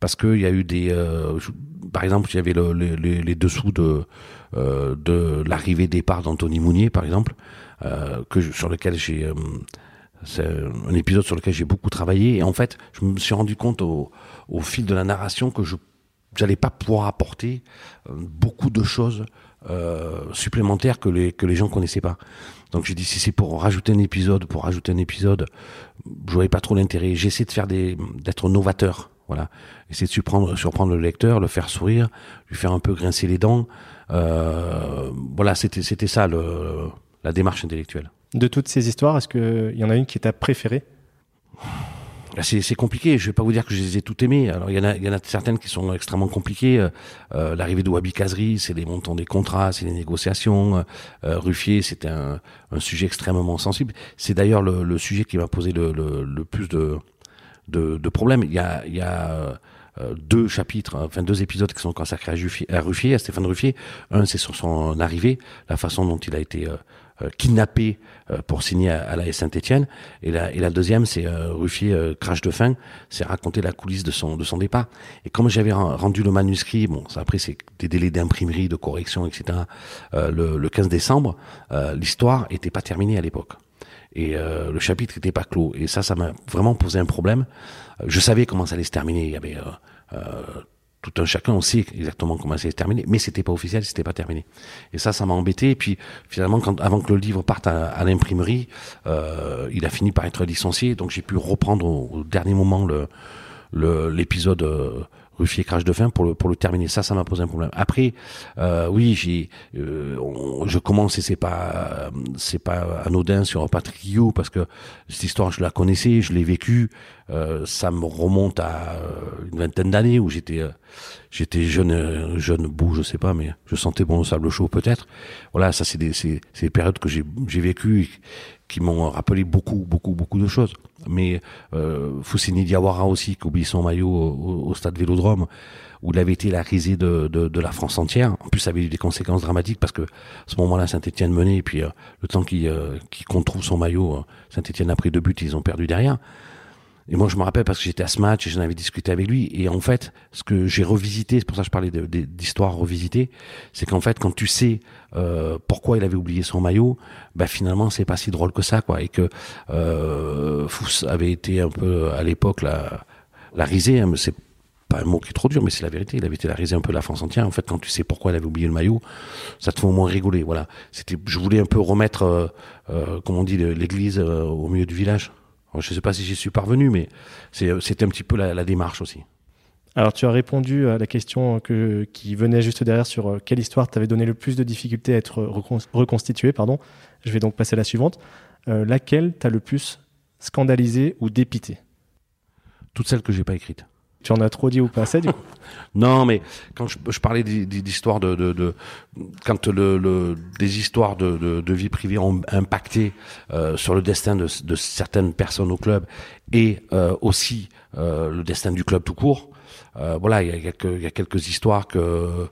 Parce 0.00 0.16
qu'il 0.16 0.40
y 0.40 0.46
a 0.46 0.50
eu 0.50 0.64
des... 0.64 0.90
Euh, 0.90 1.38
par 1.92 2.04
exemple, 2.04 2.30
il 2.32 2.36
y 2.36 2.38
avait 2.38 2.52
le, 2.52 2.72
les, 2.72 3.22
les 3.22 3.34
dessous 3.34 3.72
de, 3.72 4.04
euh, 4.56 4.94
de 4.96 5.42
l'arrivée-départ 5.46 6.22
d'Anthony 6.22 6.60
Mounier, 6.60 6.90
par 6.90 7.04
exemple, 7.04 7.34
euh, 7.84 8.22
que 8.28 8.40
sur 8.40 8.68
lequel 8.68 8.94
j'ai... 8.94 9.24
Euh, 9.24 9.34
c'est 10.22 10.46
un 10.86 10.94
épisode 10.94 11.24
sur 11.24 11.34
lequel 11.34 11.54
j'ai 11.54 11.64
beaucoup 11.64 11.88
travaillé. 11.88 12.36
Et 12.36 12.42
en 12.42 12.52
fait, 12.52 12.76
je 12.92 13.06
me 13.06 13.18
suis 13.18 13.32
rendu 13.34 13.56
compte 13.56 13.80
au, 13.80 14.10
au 14.48 14.60
fil 14.60 14.84
de 14.84 14.94
la 14.94 15.04
narration 15.04 15.50
que 15.50 15.62
je 15.62 15.76
j'allais 16.36 16.56
pas 16.56 16.70
pouvoir 16.70 17.06
apporter 17.06 17.62
euh, 18.08 18.12
beaucoup 18.14 18.70
de 18.70 18.82
choses 18.82 19.24
euh, 19.68 20.20
supplémentaires 20.32 20.98
que 20.98 21.08
les 21.08 21.32
que 21.32 21.46
les 21.46 21.56
gens 21.56 21.68
connaissaient 21.68 22.00
pas. 22.00 22.18
Donc 22.70 22.84
j'ai 22.84 22.94
dit 22.94 23.04
si 23.04 23.18
c'est 23.18 23.32
pour 23.32 23.62
rajouter 23.62 23.92
un 23.92 23.98
épisode, 23.98 24.44
pour 24.44 24.64
rajouter 24.64 24.92
un 24.92 24.96
épisode, 24.96 25.46
je 26.28 26.32
voyais 26.32 26.48
pas 26.48 26.60
trop 26.60 26.74
l'intérêt. 26.74 27.14
J'essaie 27.14 27.44
de 27.44 27.50
faire 27.50 27.66
des 27.66 27.96
d'être 28.22 28.48
novateur, 28.48 29.10
voilà. 29.30 29.48
Essayer 29.90 30.08
de 30.08 30.12
surprendre 30.12 30.56
surprendre 30.56 30.92
le 30.92 31.00
lecteur, 31.00 31.38
le 31.38 31.46
faire 31.46 31.68
sourire, 31.68 32.08
lui 32.48 32.56
faire 32.56 32.72
un 32.72 32.80
peu 32.80 32.94
grincer 32.94 33.28
les 33.28 33.38
dents. 33.38 33.68
Euh, 34.10 35.08
voilà, 35.36 35.54
c'était 35.54 35.82
c'était 35.82 36.08
ça 36.08 36.26
le, 36.26 36.88
la 37.22 37.32
démarche 37.32 37.64
intellectuelle. 37.64 38.10
De 38.34 38.48
toutes 38.48 38.66
ces 38.66 38.88
histoires, 38.88 39.16
est-ce 39.16 39.28
qu'il 39.28 39.78
y 39.78 39.84
en 39.84 39.90
a 39.90 39.94
une 39.94 40.04
qui 40.04 40.18
est 40.18 40.22
ta 40.22 40.32
préférée? 40.32 40.82
C'est 42.42 42.74
compliqué. 42.74 43.18
Je 43.18 43.26
vais 43.26 43.32
pas 43.32 43.44
vous 43.44 43.52
dire 43.52 43.64
que 43.64 43.72
je 43.72 43.80
les 43.80 43.98
ai 43.98 44.02
toutes 44.02 44.22
aimées. 44.24 44.50
Alors 44.50 44.68
il 44.68 44.76
y 44.76 44.80
en 44.80 44.84
a, 44.84 44.96
il 44.96 45.04
y 45.04 45.08
en 45.08 45.12
a 45.12 45.18
certaines 45.22 45.58
qui 45.60 45.68
sont 45.68 45.92
extrêmement 45.92 46.28
compliquées. 46.28 46.80
Euh, 46.80 46.88
euh 47.34 47.54
L'arrivée 47.54 47.84
de 47.84 47.90
Wabi 47.90 48.12
Kazri, 48.12 48.58
c'est 48.58 48.74
les 48.74 48.84
montants 48.84 49.14
des 49.14 49.26
contrats, 49.26 49.70
c'est 49.70 49.84
les 49.84 49.92
négociations. 49.92 50.84
Euh, 51.24 51.38
Ruffier, 51.38 51.82
c'était 51.82 52.08
un, 52.08 52.40
un, 52.72 52.80
sujet 52.80 53.06
extrêmement 53.06 53.58
sensible. 53.58 53.94
C'est 54.16 54.34
d'ailleurs 54.34 54.62
le, 54.62 54.82
le, 54.82 54.98
sujet 54.98 55.24
qui 55.24 55.38
m'a 55.38 55.46
posé 55.46 55.70
le, 55.70 55.92
le, 55.92 56.24
le, 56.24 56.44
plus 56.44 56.68
de, 56.68 56.98
de, 57.70 57.96
de 57.96 58.08
problèmes. 58.08 58.42
Il 58.42 58.52
y 58.52 58.58
a, 58.58 58.84
il 58.86 58.94
y 58.94 59.00
a 59.00 59.60
deux 60.16 60.48
chapitres, 60.48 60.96
enfin 60.96 61.22
deux 61.22 61.42
épisodes 61.42 61.70
qui 61.72 61.80
sont 61.80 61.92
consacrés 61.92 62.32
à, 62.32 62.80
Ruffier, 62.80 63.14
à 63.14 63.18
Stéphane 63.18 63.44
Ruffier. 63.44 63.76
Un, 64.10 64.24
c'est 64.24 64.38
sur 64.38 64.54
son 64.54 64.98
arrivée, 65.00 65.38
la 65.68 65.76
façon 65.76 66.06
dont 66.06 66.16
il 66.16 66.34
a 66.34 66.38
été 66.38 66.68
euh, 67.22 67.28
kidnappé 67.36 67.98
euh, 68.30 68.38
pour 68.46 68.62
signer 68.62 68.90
à, 68.90 69.16
la 69.16 69.30
Saint-Étienne. 69.32 69.86
Et 70.22 70.30
la, 70.30 70.52
et 70.52 70.70
deuxième, 70.70 71.06
c'est 71.06 71.26
euh, 71.26 71.52
Ruffier 71.52 71.94
crash 72.20 72.40
de 72.40 72.50
faim, 72.50 72.76
c'est 73.08 73.24
raconter 73.24 73.60
la 73.60 73.72
coulisse 73.72 74.04
de 74.04 74.10
son 74.10 74.36
de 74.36 74.44
son 74.44 74.56
départ. 74.56 74.86
Et 75.24 75.30
comme 75.30 75.48
j'avais 75.48 75.72
rendu 75.72 76.22
le 76.22 76.30
manuscrit, 76.30 76.86
bon, 76.86 77.04
ça, 77.08 77.20
après 77.20 77.38
c'est 77.38 77.58
des 77.78 77.88
délais 77.88 78.10
d'imprimerie, 78.10 78.68
de 78.68 78.76
correction, 78.76 79.26
etc. 79.26 79.60
le, 80.12 80.56
le 80.56 80.68
15 80.68 80.88
décembre, 80.88 81.36
l'histoire 81.94 82.46
était 82.50 82.70
pas 82.70 82.82
terminée 82.82 83.18
à 83.18 83.20
l'époque 83.20 83.52
et 84.12 84.34
le 84.34 84.78
chapitre 84.80 85.14
n'était 85.16 85.32
pas 85.32 85.44
clos. 85.44 85.72
Et 85.76 85.86
ça, 85.86 86.02
ça 86.02 86.14
m'a 86.14 86.32
vraiment 86.50 86.74
posé 86.74 86.98
un 86.98 87.04
problème. 87.04 87.46
Je 88.06 88.18
savais 88.18 88.46
comment 88.46 88.66
ça 88.66 88.74
allait 88.74 88.84
se 88.84 88.90
terminer. 88.90 89.24
Il 89.24 89.30
y 89.30 89.36
avait 89.36 89.56
tout 91.02 91.12
un 91.20 91.24
chacun, 91.24 91.60
sait 91.60 91.84
exactement 91.94 92.36
comment 92.36 92.56
ça 92.56 92.64
s'est 92.64 92.72
terminé, 92.72 93.04
mais 93.08 93.18
c'était 93.18 93.42
pas 93.42 93.52
officiel, 93.52 93.84
c'était 93.84 94.04
pas 94.04 94.12
terminé. 94.12 94.44
Et 94.92 94.98
ça, 94.98 95.12
ça 95.12 95.24
m'a 95.24 95.34
embêté. 95.34 95.70
Et 95.70 95.74
puis 95.74 95.98
finalement, 96.28 96.60
quand, 96.60 96.80
avant 96.80 97.00
que 97.00 97.12
le 97.12 97.18
livre 97.18 97.42
parte 97.42 97.66
à, 97.66 98.04
l'imprimerie, 98.04 98.68
euh, 99.06 99.68
il 99.72 99.86
a 99.86 99.90
fini 99.90 100.12
par 100.12 100.26
être 100.26 100.44
licencié, 100.44 100.94
donc 100.94 101.10
j'ai 101.10 101.22
pu 101.22 101.36
reprendre 101.36 101.86
au, 101.86 102.24
dernier 102.24 102.54
moment 102.54 102.84
le 102.84 103.08
l'épisode 103.72 104.62
euh, 104.62 105.04
Ruffier 105.40 105.64
crash 105.64 105.84
de 105.84 105.92
fin 105.92 106.10
pour 106.10 106.24
le 106.24 106.34
pour 106.34 106.50
le 106.50 106.56
terminer. 106.56 106.86
Ça, 106.88 107.02
ça 107.02 107.14
m'a 107.14 107.24
posé 107.24 107.42
un 107.42 107.46
problème. 107.46 107.70
Après, 107.72 108.12
euh, 108.58 108.88
oui, 108.88 109.14
j'ai, 109.14 109.48
euh, 109.76 110.16
je 110.66 110.78
commence 110.78 111.18
et 111.18 111.22
c'est 111.22 111.36
pas 111.36 112.10
c'est 112.36 112.58
pas 112.58 113.02
anodin 113.06 113.44
sur 113.44 113.68
Patrick 113.70 114.00
parce 114.34 114.50
que 114.50 114.66
cette 115.08 115.24
histoire 115.24 115.50
je 115.50 115.62
la 115.62 115.70
connaissais, 115.70 116.20
je 116.20 116.32
l'ai 116.32 116.44
vécue. 116.44 116.90
Euh, 117.30 117.64
ça 117.64 117.90
me 117.90 118.04
remonte 118.04 118.58
à 118.60 118.96
une 119.52 119.58
vingtaine 119.58 119.90
d'années 119.90 120.18
où 120.18 120.28
j'étais 120.28 120.62
j'étais 121.30 121.62
jeune 121.62 122.38
jeune 122.38 122.66
beau, 122.66 122.92
je 122.94 123.02
sais 123.02 123.18
pas, 123.18 123.34
mais 123.34 123.54
je 123.66 123.76
sentais 123.76 124.04
bon 124.04 124.18
le 124.18 124.24
sable 124.24 124.50
chaud 124.50 124.68
peut-être. 124.68 125.06
Voilà, 125.52 125.72
ça 125.72 125.84
c'est 125.84 125.98
des 125.98 126.12
c'est 126.12 126.40
c'est 126.52 126.66
des 126.66 126.70
périodes 126.70 126.98
que 126.98 127.08
j'ai 127.08 127.22
j'ai 127.46 127.60
vécues 127.60 128.20
qui 128.70 128.80
m'ont 128.80 129.10
rappelé 129.10 129.42
beaucoup, 129.44 129.84
beaucoup, 129.86 130.12
beaucoup 130.12 130.38
de 130.38 130.46
choses. 130.46 130.72
Mais 131.08 131.40
euh, 131.74 132.22
Diawara 132.48 133.04
aussi, 133.06 133.34
qui 133.34 133.46
oublie 133.46 133.64
son 133.64 133.82
maillot 133.82 134.08
au, 134.08 134.74
stade 134.74 134.96
Vélodrome, 134.96 135.46
où 136.02 136.12
il 136.12 136.18
avait 136.18 136.32
été 136.32 136.50
la 136.50 136.62
risée 136.62 136.96
de, 136.96 137.28
de, 137.28 137.48
de, 137.48 137.60
la 137.60 137.72
France 137.72 137.98
entière. 137.98 138.36
En 138.40 138.48
plus, 138.48 138.60
ça 138.60 138.70
avait 138.70 138.84
eu 138.84 138.88
des 138.88 138.96
conséquences 138.96 139.42
dramatiques 139.42 139.80
parce 139.80 139.92
que 139.92 140.02
à 140.02 140.06
ce 140.46 140.56
moment-là, 140.56 140.86
Saint-Etienne 140.86 141.32
menait, 141.32 141.56
et 141.56 141.62
puis 141.62 141.82
euh, 141.82 141.88
le 142.22 142.28
temps 142.28 142.44
qu'il 142.44 142.68
euh, 142.68 142.96
qu 143.10 143.24
trouve 143.44 143.64
son 143.64 143.76
maillot, 143.76 144.18
euh, 144.18 144.24
Saint-Etienne 144.50 144.90
a 144.90 144.96
pris 144.96 145.10
deux 145.10 145.20
buts, 145.20 145.34
ils 145.40 145.56
ont 145.56 145.62
perdu 145.62 145.86
derrière. 145.88 146.18
Et 147.10 147.16
moi, 147.16 147.28
je 147.28 147.36
me 147.36 147.42
rappelle 147.42 147.64
parce 147.64 147.78
que 147.78 147.84
j'étais 147.84 148.04
à 148.04 148.08
ce 148.08 148.20
match 148.20 148.46
et 148.46 148.50
j'en 148.50 148.60
avais 148.60 148.74
discuté 148.74 149.10
avec 149.10 149.26
lui. 149.26 149.50
Et 149.52 149.68
en 149.68 149.80
fait, 149.80 150.12
ce 150.30 150.44
que 150.44 150.68
j'ai 150.68 150.84
revisité, 150.84 151.40
c'est 151.40 151.44
pour 151.44 151.56
ça 151.56 151.62
que 151.62 151.66
je 151.66 151.70
parlais 151.70 151.90
d'histoire 151.90 152.74
revisitée, 152.74 153.30
c'est 153.72 153.84
qu'en 153.84 154.00
fait, 154.00 154.20
quand 154.20 154.34
tu 154.34 154.46
sais 154.46 154.78
euh, 155.16 155.58
pourquoi 155.66 155.96
il 155.96 156.04
avait 156.04 156.14
oublié 156.14 156.44
son 156.44 156.60
maillot, 156.60 156.96
bah 157.34 157.48
finalement, 157.48 157.90
c'est 157.90 158.04
pas 158.04 158.16
si 158.16 158.30
drôle 158.30 158.52
que 158.52 158.62
ça, 158.62 158.80
quoi. 158.80 159.02
Et 159.02 159.08
que 159.08 159.28
euh, 159.70 160.68
Fous 160.68 161.04
avait 161.08 161.32
été 161.32 161.60
un 161.60 161.68
peu 161.68 162.12
à 162.12 162.22
l'époque 162.22 162.62
la, 162.62 163.04
la 163.54 163.64
risée. 163.64 164.00
Hein, 164.00 164.12
c'est 164.14 164.34
pas 164.88 165.00
un 165.00 165.04
mot 165.04 165.18
qui 165.18 165.30
est 165.30 165.32
trop 165.32 165.48
dur, 165.48 165.64
mais 165.64 165.70
c'est 165.70 165.82
la 165.82 165.88
vérité. 165.88 166.16
Il 166.16 166.24
avait 166.24 166.36
été 166.36 166.46
la 166.46 166.54
risée 166.54 166.76
un 166.76 166.80
peu 166.80 166.92
la 166.92 167.02
France 167.02 167.22
entière. 167.22 167.44
En 167.44 167.50
fait, 167.50 167.66
quand 167.66 167.80
tu 167.80 167.90
sais 167.90 168.04
pourquoi 168.04 168.30
il 168.30 168.36
avait 168.36 168.46
oublié 168.46 168.68
le 168.68 168.72
maillot, 168.72 169.00
ça 169.58 169.72
te 169.72 169.80
fait 169.80 169.86
au 169.86 169.92
moins 169.92 170.08
rigoler. 170.08 170.44
Voilà. 170.44 170.68
C'était, 170.92 171.16
je 171.26 171.38
voulais 171.40 171.58
un 171.58 171.66
peu 171.66 171.80
remettre, 171.80 172.22
euh, 172.22 172.46
euh 172.90 173.20
comme 173.22 173.36
on 173.36 173.44
dit, 173.44 173.56
l'église 173.56 174.20
euh, 174.20 174.44
au 174.44 174.68
milieu 174.68 174.86
du 174.86 174.94
village 174.94 175.32
je 175.78 175.90
ne 175.90 175.94
sais 175.94 176.00
pas 176.00 176.12
si 176.12 176.24
j'y 176.24 176.36
suis 176.36 176.50
parvenu, 176.50 176.90
mais 176.90 177.08
c'était 177.52 178.04
un 178.04 178.08
petit 178.08 178.24
peu 178.24 178.36
la, 178.36 178.64
démarche 178.64 179.00
aussi. 179.00 179.20
Alors, 179.96 180.12
tu 180.12 180.24
as 180.24 180.30
répondu 180.30 180.88
à 180.88 180.98
la 180.98 181.06
question 181.06 181.58
que, 181.60 182.04
qui 182.12 182.34
venait 182.34 182.62
juste 182.62 182.84
derrière 182.84 183.06
sur 183.06 183.28
euh, 183.28 183.38
quelle 183.44 183.58
histoire 183.58 183.88
t'avait 183.88 184.06
donné 184.06 184.24
le 184.24 184.34
plus 184.34 184.54
de 184.54 184.62
difficultés 184.62 185.14
à 185.14 185.16
être 185.16 185.42
reconstituée. 185.42 186.52
Pardon. 186.52 186.78
Je 187.24 187.32
vais 187.32 187.40
donc 187.40 187.56
passer 187.56 187.74
à 187.74 187.76
la 187.76 187.84
suivante. 187.84 188.18
Euh, 188.68 188.84
laquelle 188.84 189.34
t'as 189.36 189.48
le 189.48 189.58
plus 189.58 189.98
scandalisé 190.38 191.16
ou 191.18 191.28
dépité? 191.28 191.78
Toutes 192.94 193.08
celles 193.08 193.22
que 193.22 193.32
j'ai 193.32 193.42
pas 193.42 193.54
écrites. 193.54 193.84
Tu 194.22 194.32
en 194.32 194.36
as 194.36 194.50
trop 194.50 194.68
dit 194.68 194.80
ou 194.80 194.88
pas 194.88 195.02
assez 195.02 195.20
du 195.20 195.28
coup 195.28 195.40
Non, 195.94 196.26
mais 196.26 196.42
quand 196.74 196.86
je, 196.86 197.20
parlais 197.20 197.42
d'histoires 197.42 198.20
de, 198.20 198.74
quand 199.44 199.66
le, 199.66 200.34
des 200.58 200.78
histoires 200.78 201.16
de, 201.16 201.72
vie 201.72 201.88
privée 201.88 202.18
ont 202.18 202.40
impacté 202.48 203.12
euh, 203.52 203.76
sur 203.76 203.94
le 203.94 204.02
destin 204.02 204.36
de, 204.36 204.46
certaines 204.76 205.32
personnes 205.32 205.72
au 205.72 205.76
club 205.76 206.06
et 206.52 206.80
euh, 206.92 207.16
aussi 207.20 207.68
euh, 207.96 208.30
le 208.30 208.44
destin 208.44 208.72
du 208.72 208.84
club 208.84 209.04
tout 209.04 209.14
court. 209.14 209.50
voilà, 209.94 210.42
il 210.42 210.62
y 210.62 211.06
a 211.06 211.10
quelques 211.10 211.48
histoires 211.48 211.86
que 211.86 212.48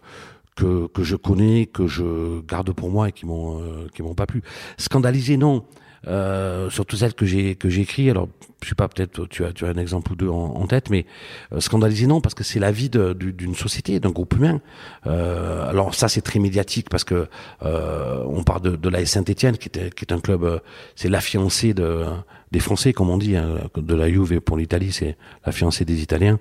que, 0.59 0.89
que 0.89 1.03
je 1.05 1.17
connais, 1.17 1.67
que 1.67 1.87
je 1.87 2.41
garde 2.47 2.73
pour 2.73 2.91
moi 2.91 3.09
et 3.09 3.13
qui 3.13 3.27
m'ont 3.27 3.63
qui 3.95 4.03
m'ont 4.03 4.15
pas 4.15 4.27
plu. 4.27 4.43
Scandalisé, 4.77 5.37
non. 5.37 5.65
Euh, 6.07 6.71
surtout 6.71 6.97
celles 6.97 7.15
que 7.15 7.27
j'ai 7.27 7.57
que. 7.57 8.11
Alors, 8.11 8.29
je 8.63 8.69
sais 8.69 8.75
pas, 8.75 8.89
peut-être 8.89 9.27
tu 9.27 9.45
as 9.45 9.53
tu 9.53 9.65
as 9.65 9.69
un 9.69 9.77
exemple 9.77 10.13
ou 10.13 10.17
deux 10.17 10.29
en, 10.29 10.67
tête, 10.67 10.91
mais 10.91 11.07
euh, 11.53 11.61
scandalisé 11.61 12.07
non, 12.07 12.21
parce 12.21 12.35
que 12.35 12.45
c'est 12.45 12.61
la 12.61 12.71
vie 12.71 12.91
d'une 12.91 13.55
société, 13.55 13.99
d'un 14.01 14.11
groupe 14.11 14.35
humain. 14.35 14.61
Euh, 15.07 15.69
alors 15.69 15.95
ça, 15.95 16.09
c'est 16.09 16.21
très 16.21 16.39
médiatique 16.39 16.89
parce 16.89 17.05
que 17.05 17.29
euh, 17.65 18.23
on 18.27 18.43
parle 18.45 18.63
de, 18.63 18.77
de 18.77 18.89
la 18.89 19.05
Saint-Étienne, 19.07 19.59
qui 19.59 19.69
est 19.69 19.95
qui 19.95 20.05
est 20.05 20.13
un 20.13 20.21
club, 20.21 20.61
c'est 20.95 21.09
la 21.09 21.21
fiancée 21.21 21.75
de 21.75 22.05
des 22.53 22.61
Français, 22.61 22.93
comme 22.93 23.11
on 23.11 23.19
dit, 23.19 23.37
hein, 23.37 23.59
de 23.77 23.95
la 23.95 24.09
Juve 24.09 24.41
pour 24.41 24.57
l'Italie, 24.57 24.93
c'est 24.93 25.17
la 25.45 25.53
fiancée 25.53 25.85
des 25.85 26.03
Italiens. 26.03 26.39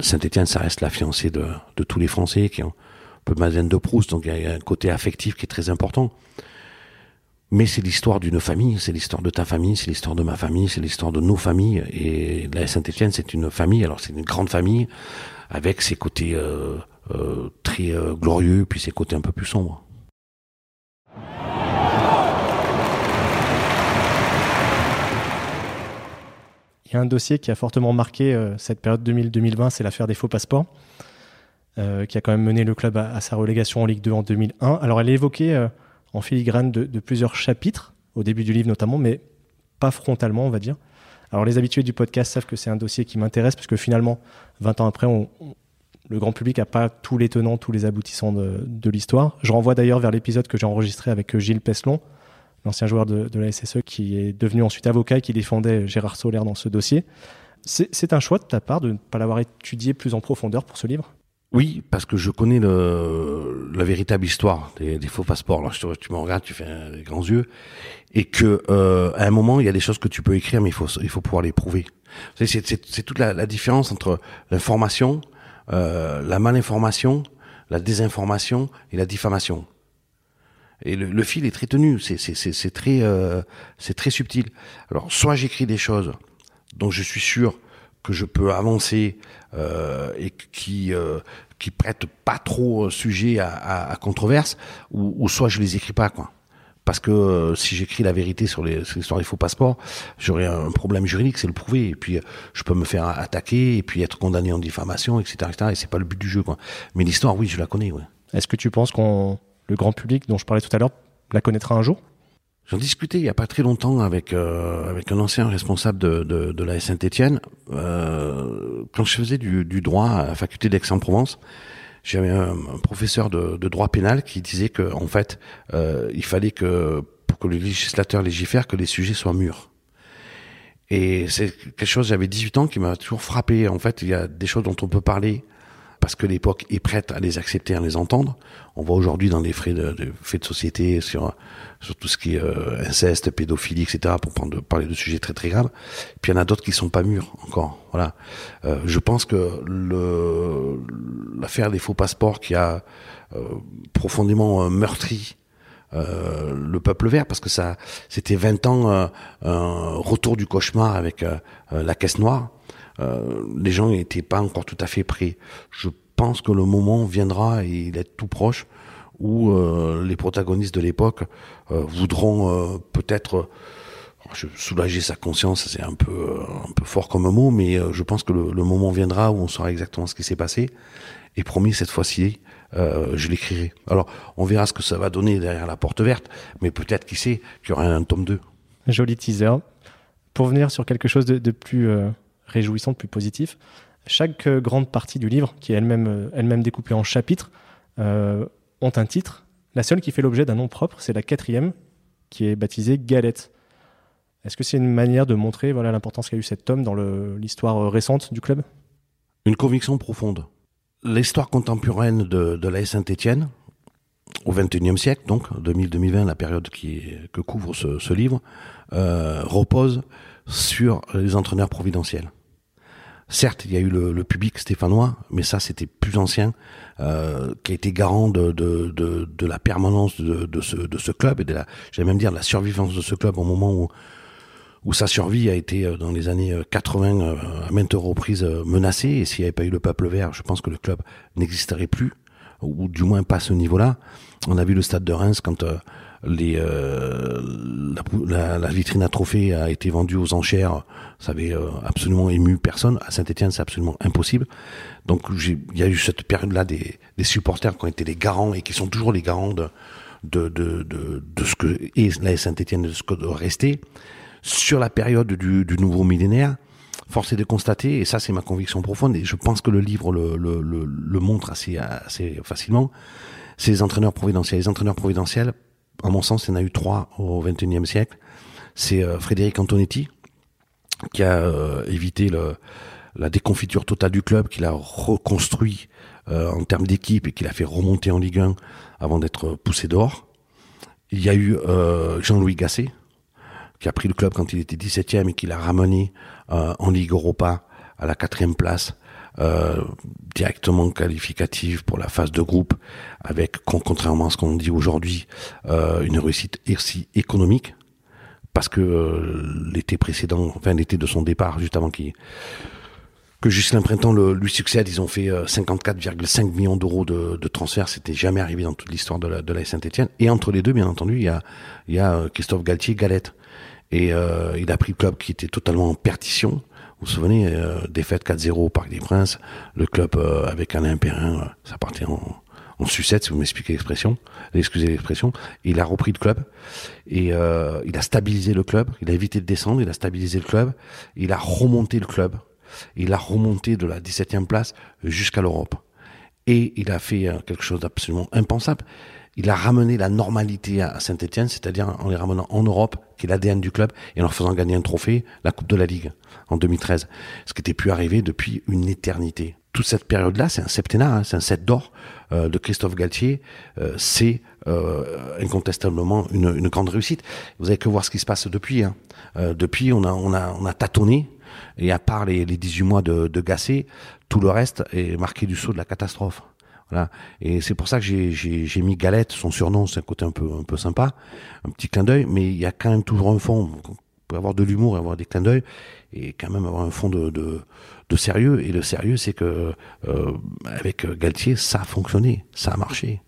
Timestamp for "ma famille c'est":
10.22-10.80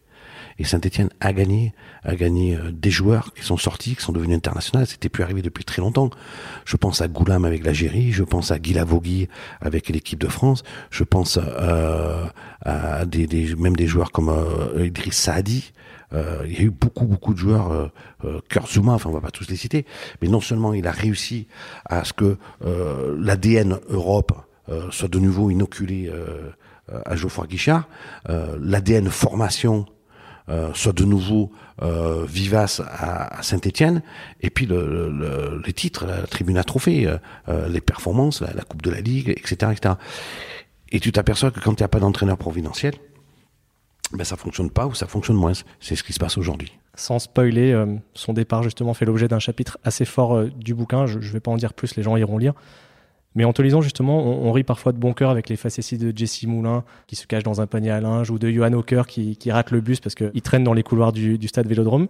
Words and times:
Et 0.58 0.64
Saint-Etienne 0.64 1.10
a 1.20 1.32
gagné, 1.32 1.74
a 2.04 2.14
gagné 2.14 2.56
euh, 2.56 2.70
des 2.72 2.90
joueurs 2.90 3.32
qui 3.34 3.44
sont 3.44 3.56
sortis, 3.56 3.96
qui 3.96 4.02
sont 4.02 4.12
devenus 4.12 4.36
internationaux. 4.36 4.84
C'était 4.84 5.08
plus 5.08 5.22
arrivé 5.22 5.42
depuis 5.42 5.64
très 5.64 5.82
longtemps. 5.82 6.10
Je 6.64 6.76
pense 6.76 7.00
à 7.00 7.08
Goulam 7.08 7.44
avec 7.44 7.64
l'Algérie, 7.64 8.12
je 8.12 8.24
pense 8.24 8.50
à 8.50 8.58
Guy 8.58 8.74
Lavogui 8.74 9.28
avec 9.60 9.88
l'équipe 9.88 10.18
de 10.18 10.28
France, 10.28 10.62
je 10.90 11.04
pense 11.04 11.38
euh, 11.42 12.26
à 12.64 13.04
des, 13.04 13.26
des, 13.26 13.54
même 13.56 13.76
des 13.76 13.86
joueurs 13.86 14.12
comme 14.12 14.28
euh, 14.28 14.86
Idriss 14.86 15.16
Saadi. 15.16 15.72
Euh, 16.14 16.42
il 16.46 16.52
y 16.52 16.58
a 16.58 16.62
eu 16.62 16.70
beaucoup, 16.70 17.06
beaucoup 17.06 17.32
de 17.32 17.38
joueurs, 17.38 17.72
euh, 17.72 17.88
euh 18.24 18.40
Kurzuma, 18.48 18.92
enfin 18.92 19.08
on 19.10 19.12
va 19.12 19.20
pas 19.20 19.30
tous 19.30 19.48
les 19.48 19.56
citer, 19.56 19.86
mais 20.20 20.28
non 20.28 20.40
seulement 20.40 20.74
il 20.74 20.86
a 20.86 20.90
réussi 20.90 21.46
à 21.86 22.04
ce 22.04 22.12
que 22.12 22.36
euh, 22.64 23.16
l'ADN 23.18 23.78
Europe 23.88 24.32
soit 24.90 25.08
de 25.08 25.18
nouveau 25.18 25.50
inoculé 25.50 26.10
à 27.04 27.14
Geoffroy 27.16 27.46
Guichard, 27.46 27.88
l'ADN 28.26 29.10
formation 29.10 29.86
soit 30.74 30.92
de 30.92 31.04
nouveau 31.04 31.50
vivace 32.28 32.80
à, 32.80 33.42
Saint-Étienne, 33.42 34.02
et 34.40 34.50
puis 34.50 34.66
le, 34.66 35.10
le, 35.10 35.62
les 35.64 35.72
titres, 35.72 36.06
la 36.06 36.26
tribune 36.26 36.58
à 36.58 36.64
trophée, 36.64 37.08
les 37.68 37.80
performances, 37.80 38.40
la, 38.40 38.62
Coupe 38.62 38.82
de 38.82 38.90
la 38.90 39.00
Ligue, 39.00 39.30
etc. 39.30 39.72
etc. 39.72 39.94
Et 40.92 41.00
tu 41.00 41.10
t'aperçois 41.10 41.50
que 41.50 41.58
quand 41.60 41.72
il 41.72 41.82
n'y 41.82 41.84
a 41.84 41.88
pas 41.88 42.00
d'entraîneur 42.00 42.36
providentiel, 42.36 42.94
ben 44.12 44.24
ça 44.24 44.36
fonctionne 44.36 44.70
pas 44.70 44.86
ou 44.86 44.94
ça 44.94 45.06
fonctionne 45.06 45.36
moins. 45.36 45.52
C'est 45.80 45.96
ce 45.96 46.02
qui 46.02 46.12
se 46.12 46.18
passe 46.18 46.36
aujourd'hui. 46.36 46.72
Sans 46.94 47.18
spoiler, 47.18 47.72
euh, 47.72 47.86
son 48.12 48.34
départ 48.34 48.62
justement 48.62 48.92
fait 48.92 49.06
l'objet 49.06 49.26
d'un 49.26 49.38
chapitre 49.38 49.78
assez 49.84 50.04
fort 50.04 50.36
euh, 50.36 50.50
du 50.54 50.74
bouquin. 50.74 51.06
Je 51.06 51.18
ne 51.18 51.24
vais 51.24 51.40
pas 51.40 51.50
en 51.50 51.56
dire 51.56 51.72
plus, 51.72 51.96
les 51.96 52.02
gens 52.02 52.16
iront 52.16 52.36
lire. 52.36 52.52
Mais 53.34 53.44
en 53.44 53.52
te 53.52 53.62
lisant 53.62 53.80
justement, 53.80 54.22
on, 54.22 54.52
rit 54.52 54.62
parfois 54.62 54.92
de 54.92 54.98
bon 54.98 55.14
cœur 55.14 55.30
avec 55.30 55.48
les 55.48 55.56
facéties 55.56 55.96
de 55.96 56.16
Jesse 56.16 56.44
Moulin 56.44 56.84
qui 57.06 57.16
se 57.16 57.26
cache 57.26 57.42
dans 57.42 57.60
un 57.60 57.66
panier 57.66 57.90
à 57.90 58.00
linge 58.00 58.30
ou 58.30 58.38
de 58.38 58.50
Johan 58.50 58.72
Hawker 58.72 59.06
qui, 59.06 59.36
qui 59.36 59.50
rate 59.50 59.70
le 59.70 59.80
bus 59.80 60.00
parce 60.00 60.14
qu'il 60.14 60.42
traîne 60.42 60.64
dans 60.64 60.74
les 60.74 60.82
couloirs 60.82 61.12
du, 61.12 61.48
stade 61.48 61.66
Vélodrome. 61.66 62.08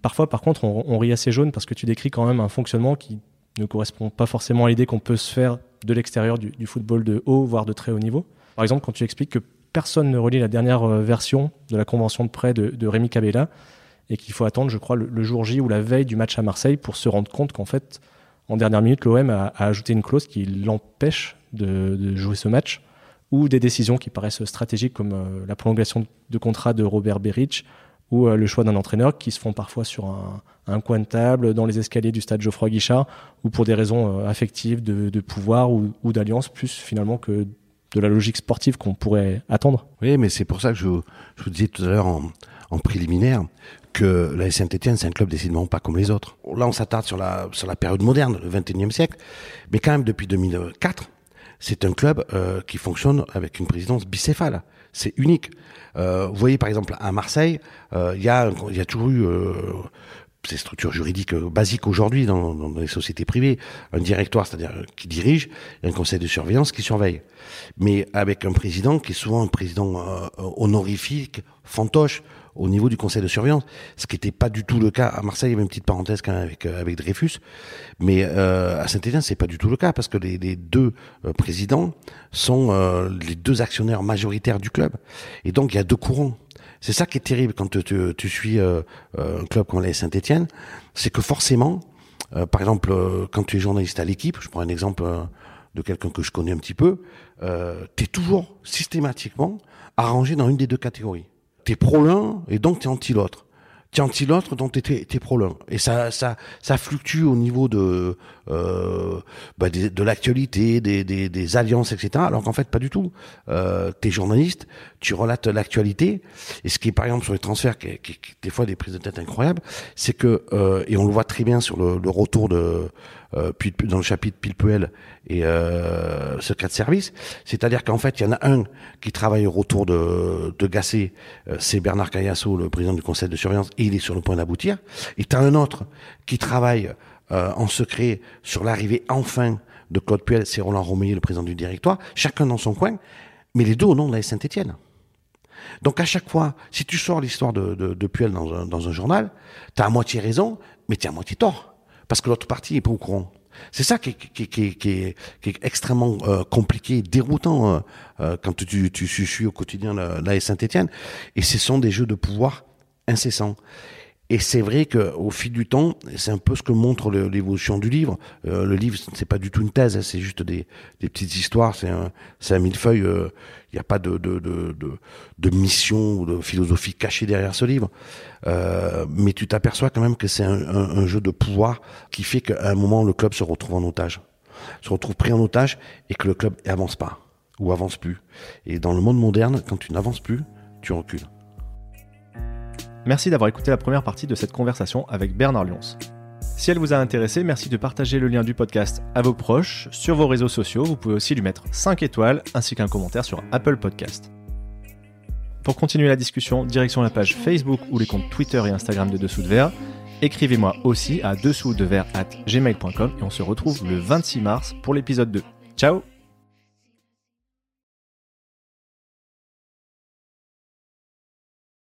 Parfois, 0.00 0.28
par 0.28 0.40
contre, 0.40 0.64
on, 0.64 0.98
rit 0.98 1.12
assez 1.12 1.32
jaune 1.32 1.52
parce 1.52 1.66
que 1.66 1.74
tu 1.74 1.84
décris 1.84 2.10
quand 2.10 2.26
même 2.26 2.40
un 2.40 2.48
fonctionnement 2.48 2.94
qui 2.94 3.18
ne 3.58 3.66
correspond 3.66 4.08
pas 4.08 4.26
forcément 4.26 4.66
à 4.66 4.68
l'idée 4.68 4.86
qu'on 4.86 5.00
peut 5.00 5.16
se 5.16 5.32
faire 5.32 5.58
de 5.84 5.94
l'extérieur 5.94 6.38
du, 6.38 6.66
football 6.66 7.04
de 7.04 7.22
haut, 7.26 7.44
voire 7.44 7.66
de 7.66 7.72
très 7.72 7.92
haut 7.92 7.98
niveau. 7.98 8.24
Par 8.54 8.62
exemple, 8.62 8.84
quand 8.84 8.92
tu 8.92 9.04
expliques 9.04 9.30
que 9.30 9.40
personne 9.72 10.10
ne 10.10 10.18
relit 10.18 10.38
la 10.38 10.48
dernière 10.48 10.84
euh, 10.84 11.02
version 11.02 11.50
de 11.70 11.76
la 11.76 11.84
convention 11.84 12.24
de 12.24 12.30
prêt 12.30 12.54
de, 12.54 12.86
Rémi 12.86 13.08
Cabella 13.08 13.48
et 14.10 14.16
qu'il 14.16 14.34
faut 14.34 14.44
attendre, 14.44 14.70
je 14.70 14.78
crois, 14.78 14.96
le, 14.96 15.22
jour 15.22 15.44
J 15.44 15.60
ou 15.60 15.68
la 15.68 15.80
veille 15.80 16.06
du 16.06 16.16
match 16.16 16.38
à 16.38 16.42
Marseille 16.42 16.76
pour 16.76 16.96
se 16.96 17.08
rendre 17.08 17.30
compte 17.30 17.52
qu'en 17.52 17.64
fait, 17.64 18.00
en 18.52 18.56
dernière 18.58 18.82
minute, 18.82 19.04
l'OM 19.04 19.30
a, 19.30 19.46
a, 19.56 19.66
ajouté 19.66 19.94
une 19.94 20.02
clause 20.02 20.26
qui 20.26 20.44
l'empêche 20.44 21.36
de, 21.52 22.14
jouer 22.16 22.36
ce 22.36 22.48
match 22.48 22.82
ou 23.30 23.48
des 23.48 23.60
décisions 23.60 23.96
qui 23.96 24.10
paraissent 24.10 24.44
stratégiques 24.44 24.92
comme 24.92 25.12
euh, 25.12 25.46
la 25.46 25.56
prolongation 25.56 26.06
de 26.28 26.38
contrat 26.38 26.74
de 26.74 26.84
Robert 26.84 27.18
Beric 27.18 27.64
ou 28.10 28.28
euh, 28.28 28.36
le 28.36 28.46
choix 28.46 28.62
d'un 28.62 28.76
entraîneur 28.76 29.16
qui 29.16 29.30
se 29.30 29.40
font 29.40 29.54
parfois 29.54 29.84
sur 29.84 30.14
un, 30.66 30.80
coin 30.80 30.98
de 30.98 31.06
table 31.06 31.54
dans 31.54 31.64
les 31.64 31.78
escaliers 31.78 32.12
du 32.12 32.20
stade 32.20 32.42
Geoffroy 32.42 32.68
Guichard 32.68 33.06
ou 33.42 33.48
pour 33.48 33.64
des 33.64 33.74
raisons 33.74 34.20
euh, 34.20 34.28
affectives 34.28 34.82
de, 34.82 35.20
pouvoir 35.20 35.70
ou, 35.72 36.12
d'alliance 36.12 36.50
plus 36.50 36.72
finalement 36.72 37.16
que 37.16 37.46
de 37.94 38.00
la 38.00 38.08
logique 38.08 38.36
sportive 38.36 38.76
qu'on 38.76 38.94
pourrait 38.94 39.42
attendre. 39.48 39.86
Oui, 40.02 40.18
mais 40.18 40.28
c'est 40.28 40.44
pour 40.44 40.60
ça 40.60 40.72
que 40.72 40.78
je, 40.78 40.88
vous 40.88 41.02
disais 41.50 41.68
tout 41.68 41.84
à 41.84 41.88
l'heure 41.88 42.06
en, 42.06 42.78
préliminaire 42.78 43.44
que 43.92 44.34
la 44.36 44.50
Saint-Etienne, 44.50 44.96
c'est 44.96 45.06
un 45.06 45.10
club 45.12 45.28
décidément 45.28 45.66
pas 45.66 45.80
comme 45.80 45.96
les 45.96 46.10
autres. 46.10 46.36
Là, 46.56 46.66
on 46.66 46.72
s'attarde 46.72 47.04
sur 47.04 47.16
la, 47.16 47.48
sur 47.52 47.66
la 47.66 47.76
période 47.76 48.02
moderne, 48.02 48.40
le 48.42 48.48
21e 48.48 48.90
siècle, 48.90 49.18
mais 49.70 49.78
quand 49.78 49.92
même 49.92 50.04
depuis 50.04 50.26
2004, 50.26 51.10
c'est 51.62 51.84
un 51.84 51.92
club 51.92 52.24
euh, 52.34 52.60
qui 52.60 52.76
fonctionne 52.76 53.24
avec 53.32 53.60
une 53.60 53.66
présidence 53.66 54.04
bicéphale. 54.04 54.62
C'est 54.92 55.14
unique. 55.16 55.52
Euh, 55.96 56.26
vous 56.26 56.34
voyez 56.34 56.58
par 56.58 56.68
exemple 56.68 56.96
à 56.98 57.12
Marseille, 57.12 57.60
euh, 57.92 58.14
il 58.16 58.22
y, 58.22 58.28
a, 58.28 58.50
y 58.70 58.80
a 58.80 58.84
toujours 58.84 59.10
eu 59.10 59.24
ces 60.44 60.56
structures 60.56 60.92
juridiques 60.92 61.34
basiques 61.34 61.86
aujourd'hui 61.86 62.26
dans, 62.26 62.74
les 62.76 62.88
sociétés 62.88 63.24
privées, 63.24 63.60
un 63.92 64.00
directoire, 64.00 64.44
c'est-à-dire 64.44 64.72
qui 64.96 65.06
dirige, 65.06 65.48
et 65.84 65.88
un 65.88 65.92
conseil 65.92 66.18
de 66.18 66.26
surveillance 66.26 66.72
qui 66.72 66.82
surveille. 66.82 67.22
Mais 67.78 68.06
avec 68.12 68.44
un 68.44 68.52
président 68.52 68.98
qui 68.98 69.12
est 69.12 69.14
souvent 69.14 69.42
un 69.42 69.46
président 69.46 70.30
honorifique, 70.38 71.42
fantoche, 71.62 72.24
au 72.54 72.68
niveau 72.68 72.88
du 72.88 72.96
conseil 72.96 73.22
de 73.22 73.28
surveillance, 73.28 73.64
ce 73.96 74.06
qui 74.06 74.16
n'était 74.16 74.32
pas 74.32 74.48
du 74.48 74.64
tout 74.64 74.78
le 74.78 74.90
cas 74.90 75.08
à 75.08 75.22
Marseille. 75.22 75.50
Il 75.50 75.52
y 75.52 75.54
avait 75.54 75.62
une 75.62 75.68
petite 75.68 75.86
parenthèse 75.86 76.22
quand 76.22 76.32
même 76.32 76.42
avec, 76.42 76.66
avec 76.66 76.96
Dreyfus, 76.96 77.38
mais 77.98 78.24
euh, 78.24 78.82
à 78.82 78.88
Saint-Étienne, 78.88 79.22
c'est 79.22 79.36
pas 79.36 79.46
du 79.46 79.58
tout 79.58 79.68
le 79.68 79.76
cas 79.76 79.92
parce 79.92 80.08
que 80.08 80.18
les, 80.18 80.38
les 80.38 80.56
deux 80.56 80.92
euh, 81.24 81.32
présidents 81.32 81.94
sont 82.30 82.68
euh, 82.70 83.08
les 83.26 83.34
deux 83.34 83.62
actionnaires 83.62 84.02
majoritaires 84.02 84.58
du 84.58 84.70
club, 84.70 84.92
et 85.44 85.52
donc 85.52 85.72
il 85.74 85.76
y 85.76 85.80
a 85.80 85.84
deux 85.84 85.96
courants. 85.96 86.36
C'est 86.80 86.92
ça 86.92 87.06
qui 87.06 87.16
est 87.16 87.20
terrible 87.20 87.54
quand 87.54 87.70
tu, 87.70 87.84
tu, 87.84 88.12
tu 88.16 88.28
suis 88.28 88.58
euh, 88.58 88.82
un 89.16 89.44
club 89.46 89.66
comme 89.66 89.82
la 89.82 89.94
Saint-Étienne, 89.94 90.48
c'est 90.94 91.10
que 91.10 91.22
forcément, 91.22 91.78
euh, 92.34 92.44
par 92.44 92.60
exemple, 92.60 92.90
euh, 92.90 93.26
quand 93.30 93.44
tu 93.44 93.56
es 93.56 93.60
journaliste 93.60 94.00
à 94.00 94.04
l'équipe, 94.04 94.38
je 94.40 94.48
prends 94.48 94.60
un 94.60 94.68
exemple 94.68 95.04
de 95.74 95.82
quelqu'un 95.82 96.10
que 96.10 96.22
je 96.22 96.32
connais 96.32 96.50
un 96.50 96.58
petit 96.58 96.74
peu, 96.74 97.02
tu 97.40 98.04
es 98.04 98.06
toujours 98.06 98.58
systématiquement 98.64 99.58
arrangé 99.96 100.36
dans 100.36 100.48
une 100.48 100.56
des 100.56 100.66
deux 100.66 100.76
catégories. 100.76 101.24
Tu 101.64 101.72
es 101.72 101.76
pro 101.76 102.02
l'un 102.02 102.42
et 102.48 102.58
donc 102.58 102.80
tu 102.80 102.88
es 102.88 102.90
anti 102.90 103.12
l'autre 103.12 103.46
tu 103.92 104.00
es 104.00 104.04
anti 104.04 104.24
l'autre, 104.24 104.56
donc 104.56 104.72
tu 104.72 104.92
es, 104.94 105.20
pro 105.20 105.36
l'un. 105.36 105.54
Et 105.68 105.76
ça, 105.76 106.10
ça, 106.10 106.36
ça 106.62 106.78
fluctue 106.78 107.24
au 107.24 107.36
niveau 107.36 107.68
de, 107.68 108.16
bah 108.46 109.70
de, 109.70 110.02
l'actualité, 110.02 110.80
des, 110.80 111.04
des, 111.04 111.28
des, 111.28 111.56
alliances, 111.56 111.92
etc. 111.92 112.24
Alors 112.26 112.42
qu'en 112.42 112.52
fait, 112.52 112.68
pas 112.68 112.78
du 112.78 112.90
tout. 112.90 113.12
Euh, 113.48 113.92
tu 114.00 114.08
es 114.08 114.10
journaliste, 114.10 114.66
tu 115.00 115.14
relates 115.14 115.46
l'actualité. 115.46 116.22
Et 116.64 116.68
ce 116.68 116.78
qui 116.78 116.88
est, 116.88 116.92
par 116.92 117.04
exemple, 117.04 117.24
sur 117.24 117.32
les 117.32 117.38
transferts, 117.38 117.78
qui, 117.78 117.98
qui, 117.98 118.14
qui 118.14 118.34
des 118.42 118.50
fois 118.50 118.66
des 118.66 118.76
prises 118.76 118.94
de 118.94 118.98
tête 118.98 119.18
incroyables, 119.18 119.62
c'est 119.96 120.12
que, 120.12 120.44
euh, 120.52 120.84
et 120.88 120.96
on 120.96 121.06
le 121.06 121.12
voit 121.12 121.24
très 121.24 121.44
bien 121.44 121.60
sur 121.60 121.76
le, 121.76 121.98
le 121.98 122.10
retour 122.10 122.48
de, 122.48 122.88
euh, 123.34 123.52
puis 123.56 123.72
dans 123.84 123.96
le 123.96 124.02
chapitre 124.02 124.36
Pilpuel 124.38 124.90
et 125.26 125.44
euh, 125.44 126.38
secret 126.40 126.66
de 126.66 126.72
service, 126.72 127.14
c'est-à-dire 127.46 127.82
qu'en 127.82 127.96
fait, 127.96 128.20
il 128.20 128.24
y 128.24 128.26
en 128.26 128.32
a 128.32 128.46
un 128.46 128.64
qui 129.00 129.10
travaille 129.10 129.46
autour 129.46 129.86
de, 129.86 130.54
de 130.58 130.66
Gassé, 130.66 131.14
euh, 131.48 131.56
c'est 131.58 131.80
Bernard 131.80 132.10
Cayasso, 132.10 132.56
le 132.58 132.68
président 132.68 132.92
du 132.92 133.02
conseil 133.02 133.30
de 133.30 133.36
surveillance, 133.36 133.70
et 133.78 133.84
il 133.84 133.94
est 133.94 134.00
sur 134.00 134.14
le 134.14 134.20
point 134.20 134.36
d'aboutir. 134.36 134.76
Et 135.16 135.24
tu 135.24 135.34
as 135.34 135.38
un 135.38 135.54
autre 135.54 135.84
qui 136.26 136.36
travaille 136.36 136.92
euh, 137.32 137.52
en 137.56 137.66
secret 137.66 138.20
sur 138.42 138.64
l'arrivée 138.64 139.04
enfin 139.08 139.58
de 139.90 140.00
Claude 140.00 140.22
Puel, 140.22 140.46
c'est 140.46 140.60
Roland 140.60 140.82
Romeyer, 140.82 141.14
le 141.14 141.20
président 141.20 141.42
du 141.42 141.54
directoire, 141.54 141.98
chacun 142.14 142.46
dans 142.46 142.58
son 142.58 142.74
coin, 142.74 142.98
mais 143.54 143.64
les 143.64 143.76
deux 143.76 143.86
au 143.86 143.94
nom 143.94 144.08
de 144.08 144.16
la 144.16 144.22
Saint-Étienne. 144.22 144.74
Donc 145.82 146.00
à 146.00 146.04
chaque 146.04 146.28
fois, 146.28 146.54
si 146.70 146.84
tu 146.84 146.98
sors 146.98 147.20
l'histoire 147.20 147.52
de, 147.52 147.74
de, 147.74 148.06
Puel 148.06 148.32
dans 148.32 148.52
un, 148.52 148.66
dans 148.66 148.88
un 148.88 148.92
journal, 148.92 149.30
tu 149.74 149.82
as 149.82 149.86
à 149.86 149.88
moitié 149.88 150.20
raison, 150.20 150.58
mais 150.88 150.96
tu 150.96 151.06
as 151.06 151.10
à 151.10 151.12
moitié 151.12 151.36
tort, 151.36 151.74
parce 152.08 152.20
que 152.20 152.28
l'autre 152.28 152.46
partie 152.46 152.76
est 152.76 152.80
pas 152.80 152.90
au 152.90 152.98
courant. 152.98 153.32
C'est 153.70 153.82
ça 153.82 153.98
qui 153.98 154.10
est, 154.10 154.48
qui, 154.48 154.48
qui, 154.48 154.88
est, 154.88 155.16
extrêmement 155.62 156.16
euh, 156.22 156.42
compliqué, 156.44 157.02
déroutant 157.02 157.82
euh, 158.20 158.36
quand 158.42 158.56
tu, 158.56 158.90
tu, 158.90 159.06
suis 159.06 159.46
au 159.46 159.52
quotidien 159.52 159.94
la 159.94 160.40
Saint-Etienne. 160.40 160.88
Et 161.36 161.42
ce 161.42 161.58
sont 161.58 161.78
des 161.78 161.90
jeux 161.90 162.06
de 162.06 162.14
pouvoir 162.14 162.64
incessants. 163.06 163.56
Et 164.32 164.38
c'est 164.38 164.62
vrai 164.62 164.86
qu'au 164.86 165.30
fil 165.30 165.52
du 165.52 165.66
temps, 165.66 165.92
c'est 166.16 166.30
un 166.30 166.38
peu 166.38 166.56
ce 166.56 166.62
que 166.62 166.72
montre 166.72 167.10
l'évolution 167.10 167.76
du 167.76 167.90
livre. 167.90 168.18
Euh, 168.46 168.64
le 168.64 168.76
livre, 168.76 168.96
c'est 169.12 169.26
pas 169.26 169.36
du 169.36 169.50
tout 169.50 169.60
une 169.60 169.70
thèse, 169.70 170.00
c'est 170.00 170.20
juste 170.20 170.42
des, 170.42 170.66
petites 171.00 171.36
histoires, 171.36 171.74
c'est 171.74 171.90
un, 171.90 172.10
un 172.48 172.58
millefeuille. 172.58 173.00
Il 173.00 173.04
euh, 173.04 173.28
n'y 173.74 173.78
a 173.78 173.82
pas 173.82 173.98
de, 173.98 174.18
mission 175.52 176.14
ou 176.14 176.24
de 176.24 176.40
philosophie 176.40 176.94
cachée 176.94 177.26
derrière 177.26 177.54
ce 177.54 177.66
livre. 177.66 177.90
Euh, 178.46 179.04
mais 179.10 179.34
tu 179.34 179.46
t'aperçois 179.46 179.90
quand 179.90 180.00
même 180.00 180.16
que 180.16 180.28
c'est 180.28 180.44
un, 180.44 181.06
jeu 181.06 181.20
de 181.20 181.30
pouvoir 181.30 181.82
qui 182.10 182.22
fait 182.22 182.40
qu'à 182.40 182.70
un 182.70 182.74
moment, 182.74 183.04
le 183.04 183.12
club 183.12 183.34
se 183.34 183.44
retrouve 183.44 183.74
en 183.74 183.86
otage. 183.86 184.22
Se 184.80 184.88
retrouve 184.88 185.14
pris 185.14 185.34
en 185.34 185.40
otage 185.40 185.78
et 186.08 186.14
que 186.14 186.26
le 186.26 186.32
club 186.32 186.54
avance 186.64 186.96
pas 186.96 187.20
ou 187.60 187.70
avance 187.70 187.98
plus. 187.98 188.16
Et 188.64 188.78
dans 188.78 188.94
le 188.94 189.02
monde 189.02 189.18
moderne, 189.18 189.60
quand 189.68 189.76
tu 189.76 189.92
n'avances 189.92 190.20
plus, 190.20 190.40
tu 190.80 190.94
recules. 190.94 191.26
Merci 193.06 193.30
d'avoir 193.30 193.48
écouté 193.48 193.70
la 193.70 193.76
première 193.76 194.02
partie 194.02 194.26
de 194.26 194.34
cette 194.34 194.52
conversation 194.52 195.06
avec 195.08 195.36
Bernard 195.36 195.64
Lyons. 195.64 195.96
Si 196.40 196.70
elle 196.70 196.78
vous 196.78 196.92
a 196.92 196.96
intéressé, 196.96 197.42
merci 197.42 197.68
de 197.68 197.76
partager 197.76 198.18
le 198.18 198.28
lien 198.28 198.44
du 198.44 198.54
podcast 198.54 199.02
à 199.14 199.22
vos 199.22 199.34
proches, 199.34 199.88
sur 199.90 200.14
vos 200.14 200.28
réseaux 200.28 200.48
sociaux. 200.48 200.84
Vous 200.84 200.96
pouvez 200.96 201.14
aussi 201.14 201.34
lui 201.34 201.42
mettre 201.42 201.64
5 201.72 202.02
étoiles 202.02 202.42
ainsi 202.54 202.74
qu'un 202.74 202.88
commentaire 202.88 203.24
sur 203.24 203.42
Apple 203.50 203.78
Podcast. 203.78 204.30
Pour 205.64 205.76
continuer 205.76 206.08
la 206.08 206.16
discussion, 206.16 206.64
direction 206.64 207.02
la 207.02 207.10
page 207.10 207.34
Facebook 207.34 207.80
ou 207.90 207.98
les 207.98 208.06
comptes 208.06 208.28
Twitter 208.30 208.62
et 208.66 208.70
Instagram 208.70 209.10
de 209.10 209.16
Dessous 209.16 209.42
de 209.42 209.48
Verre. 209.48 209.72
Écrivez-moi 210.20 210.76
aussi 210.84 211.20
à 211.22 211.34
dessous 211.34 211.74
de 211.74 211.84
verre 211.84 212.06
at 212.14 212.28
gmail.com 212.46 213.12
et 213.18 213.22
on 213.22 213.30
se 213.30 213.42
retrouve 213.42 213.84
le 213.88 213.98
26 213.98 214.40
mars 214.40 214.74
pour 214.82 214.94
l'épisode 214.94 215.32
2. 215.32 215.42
Ciao 215.76 216.11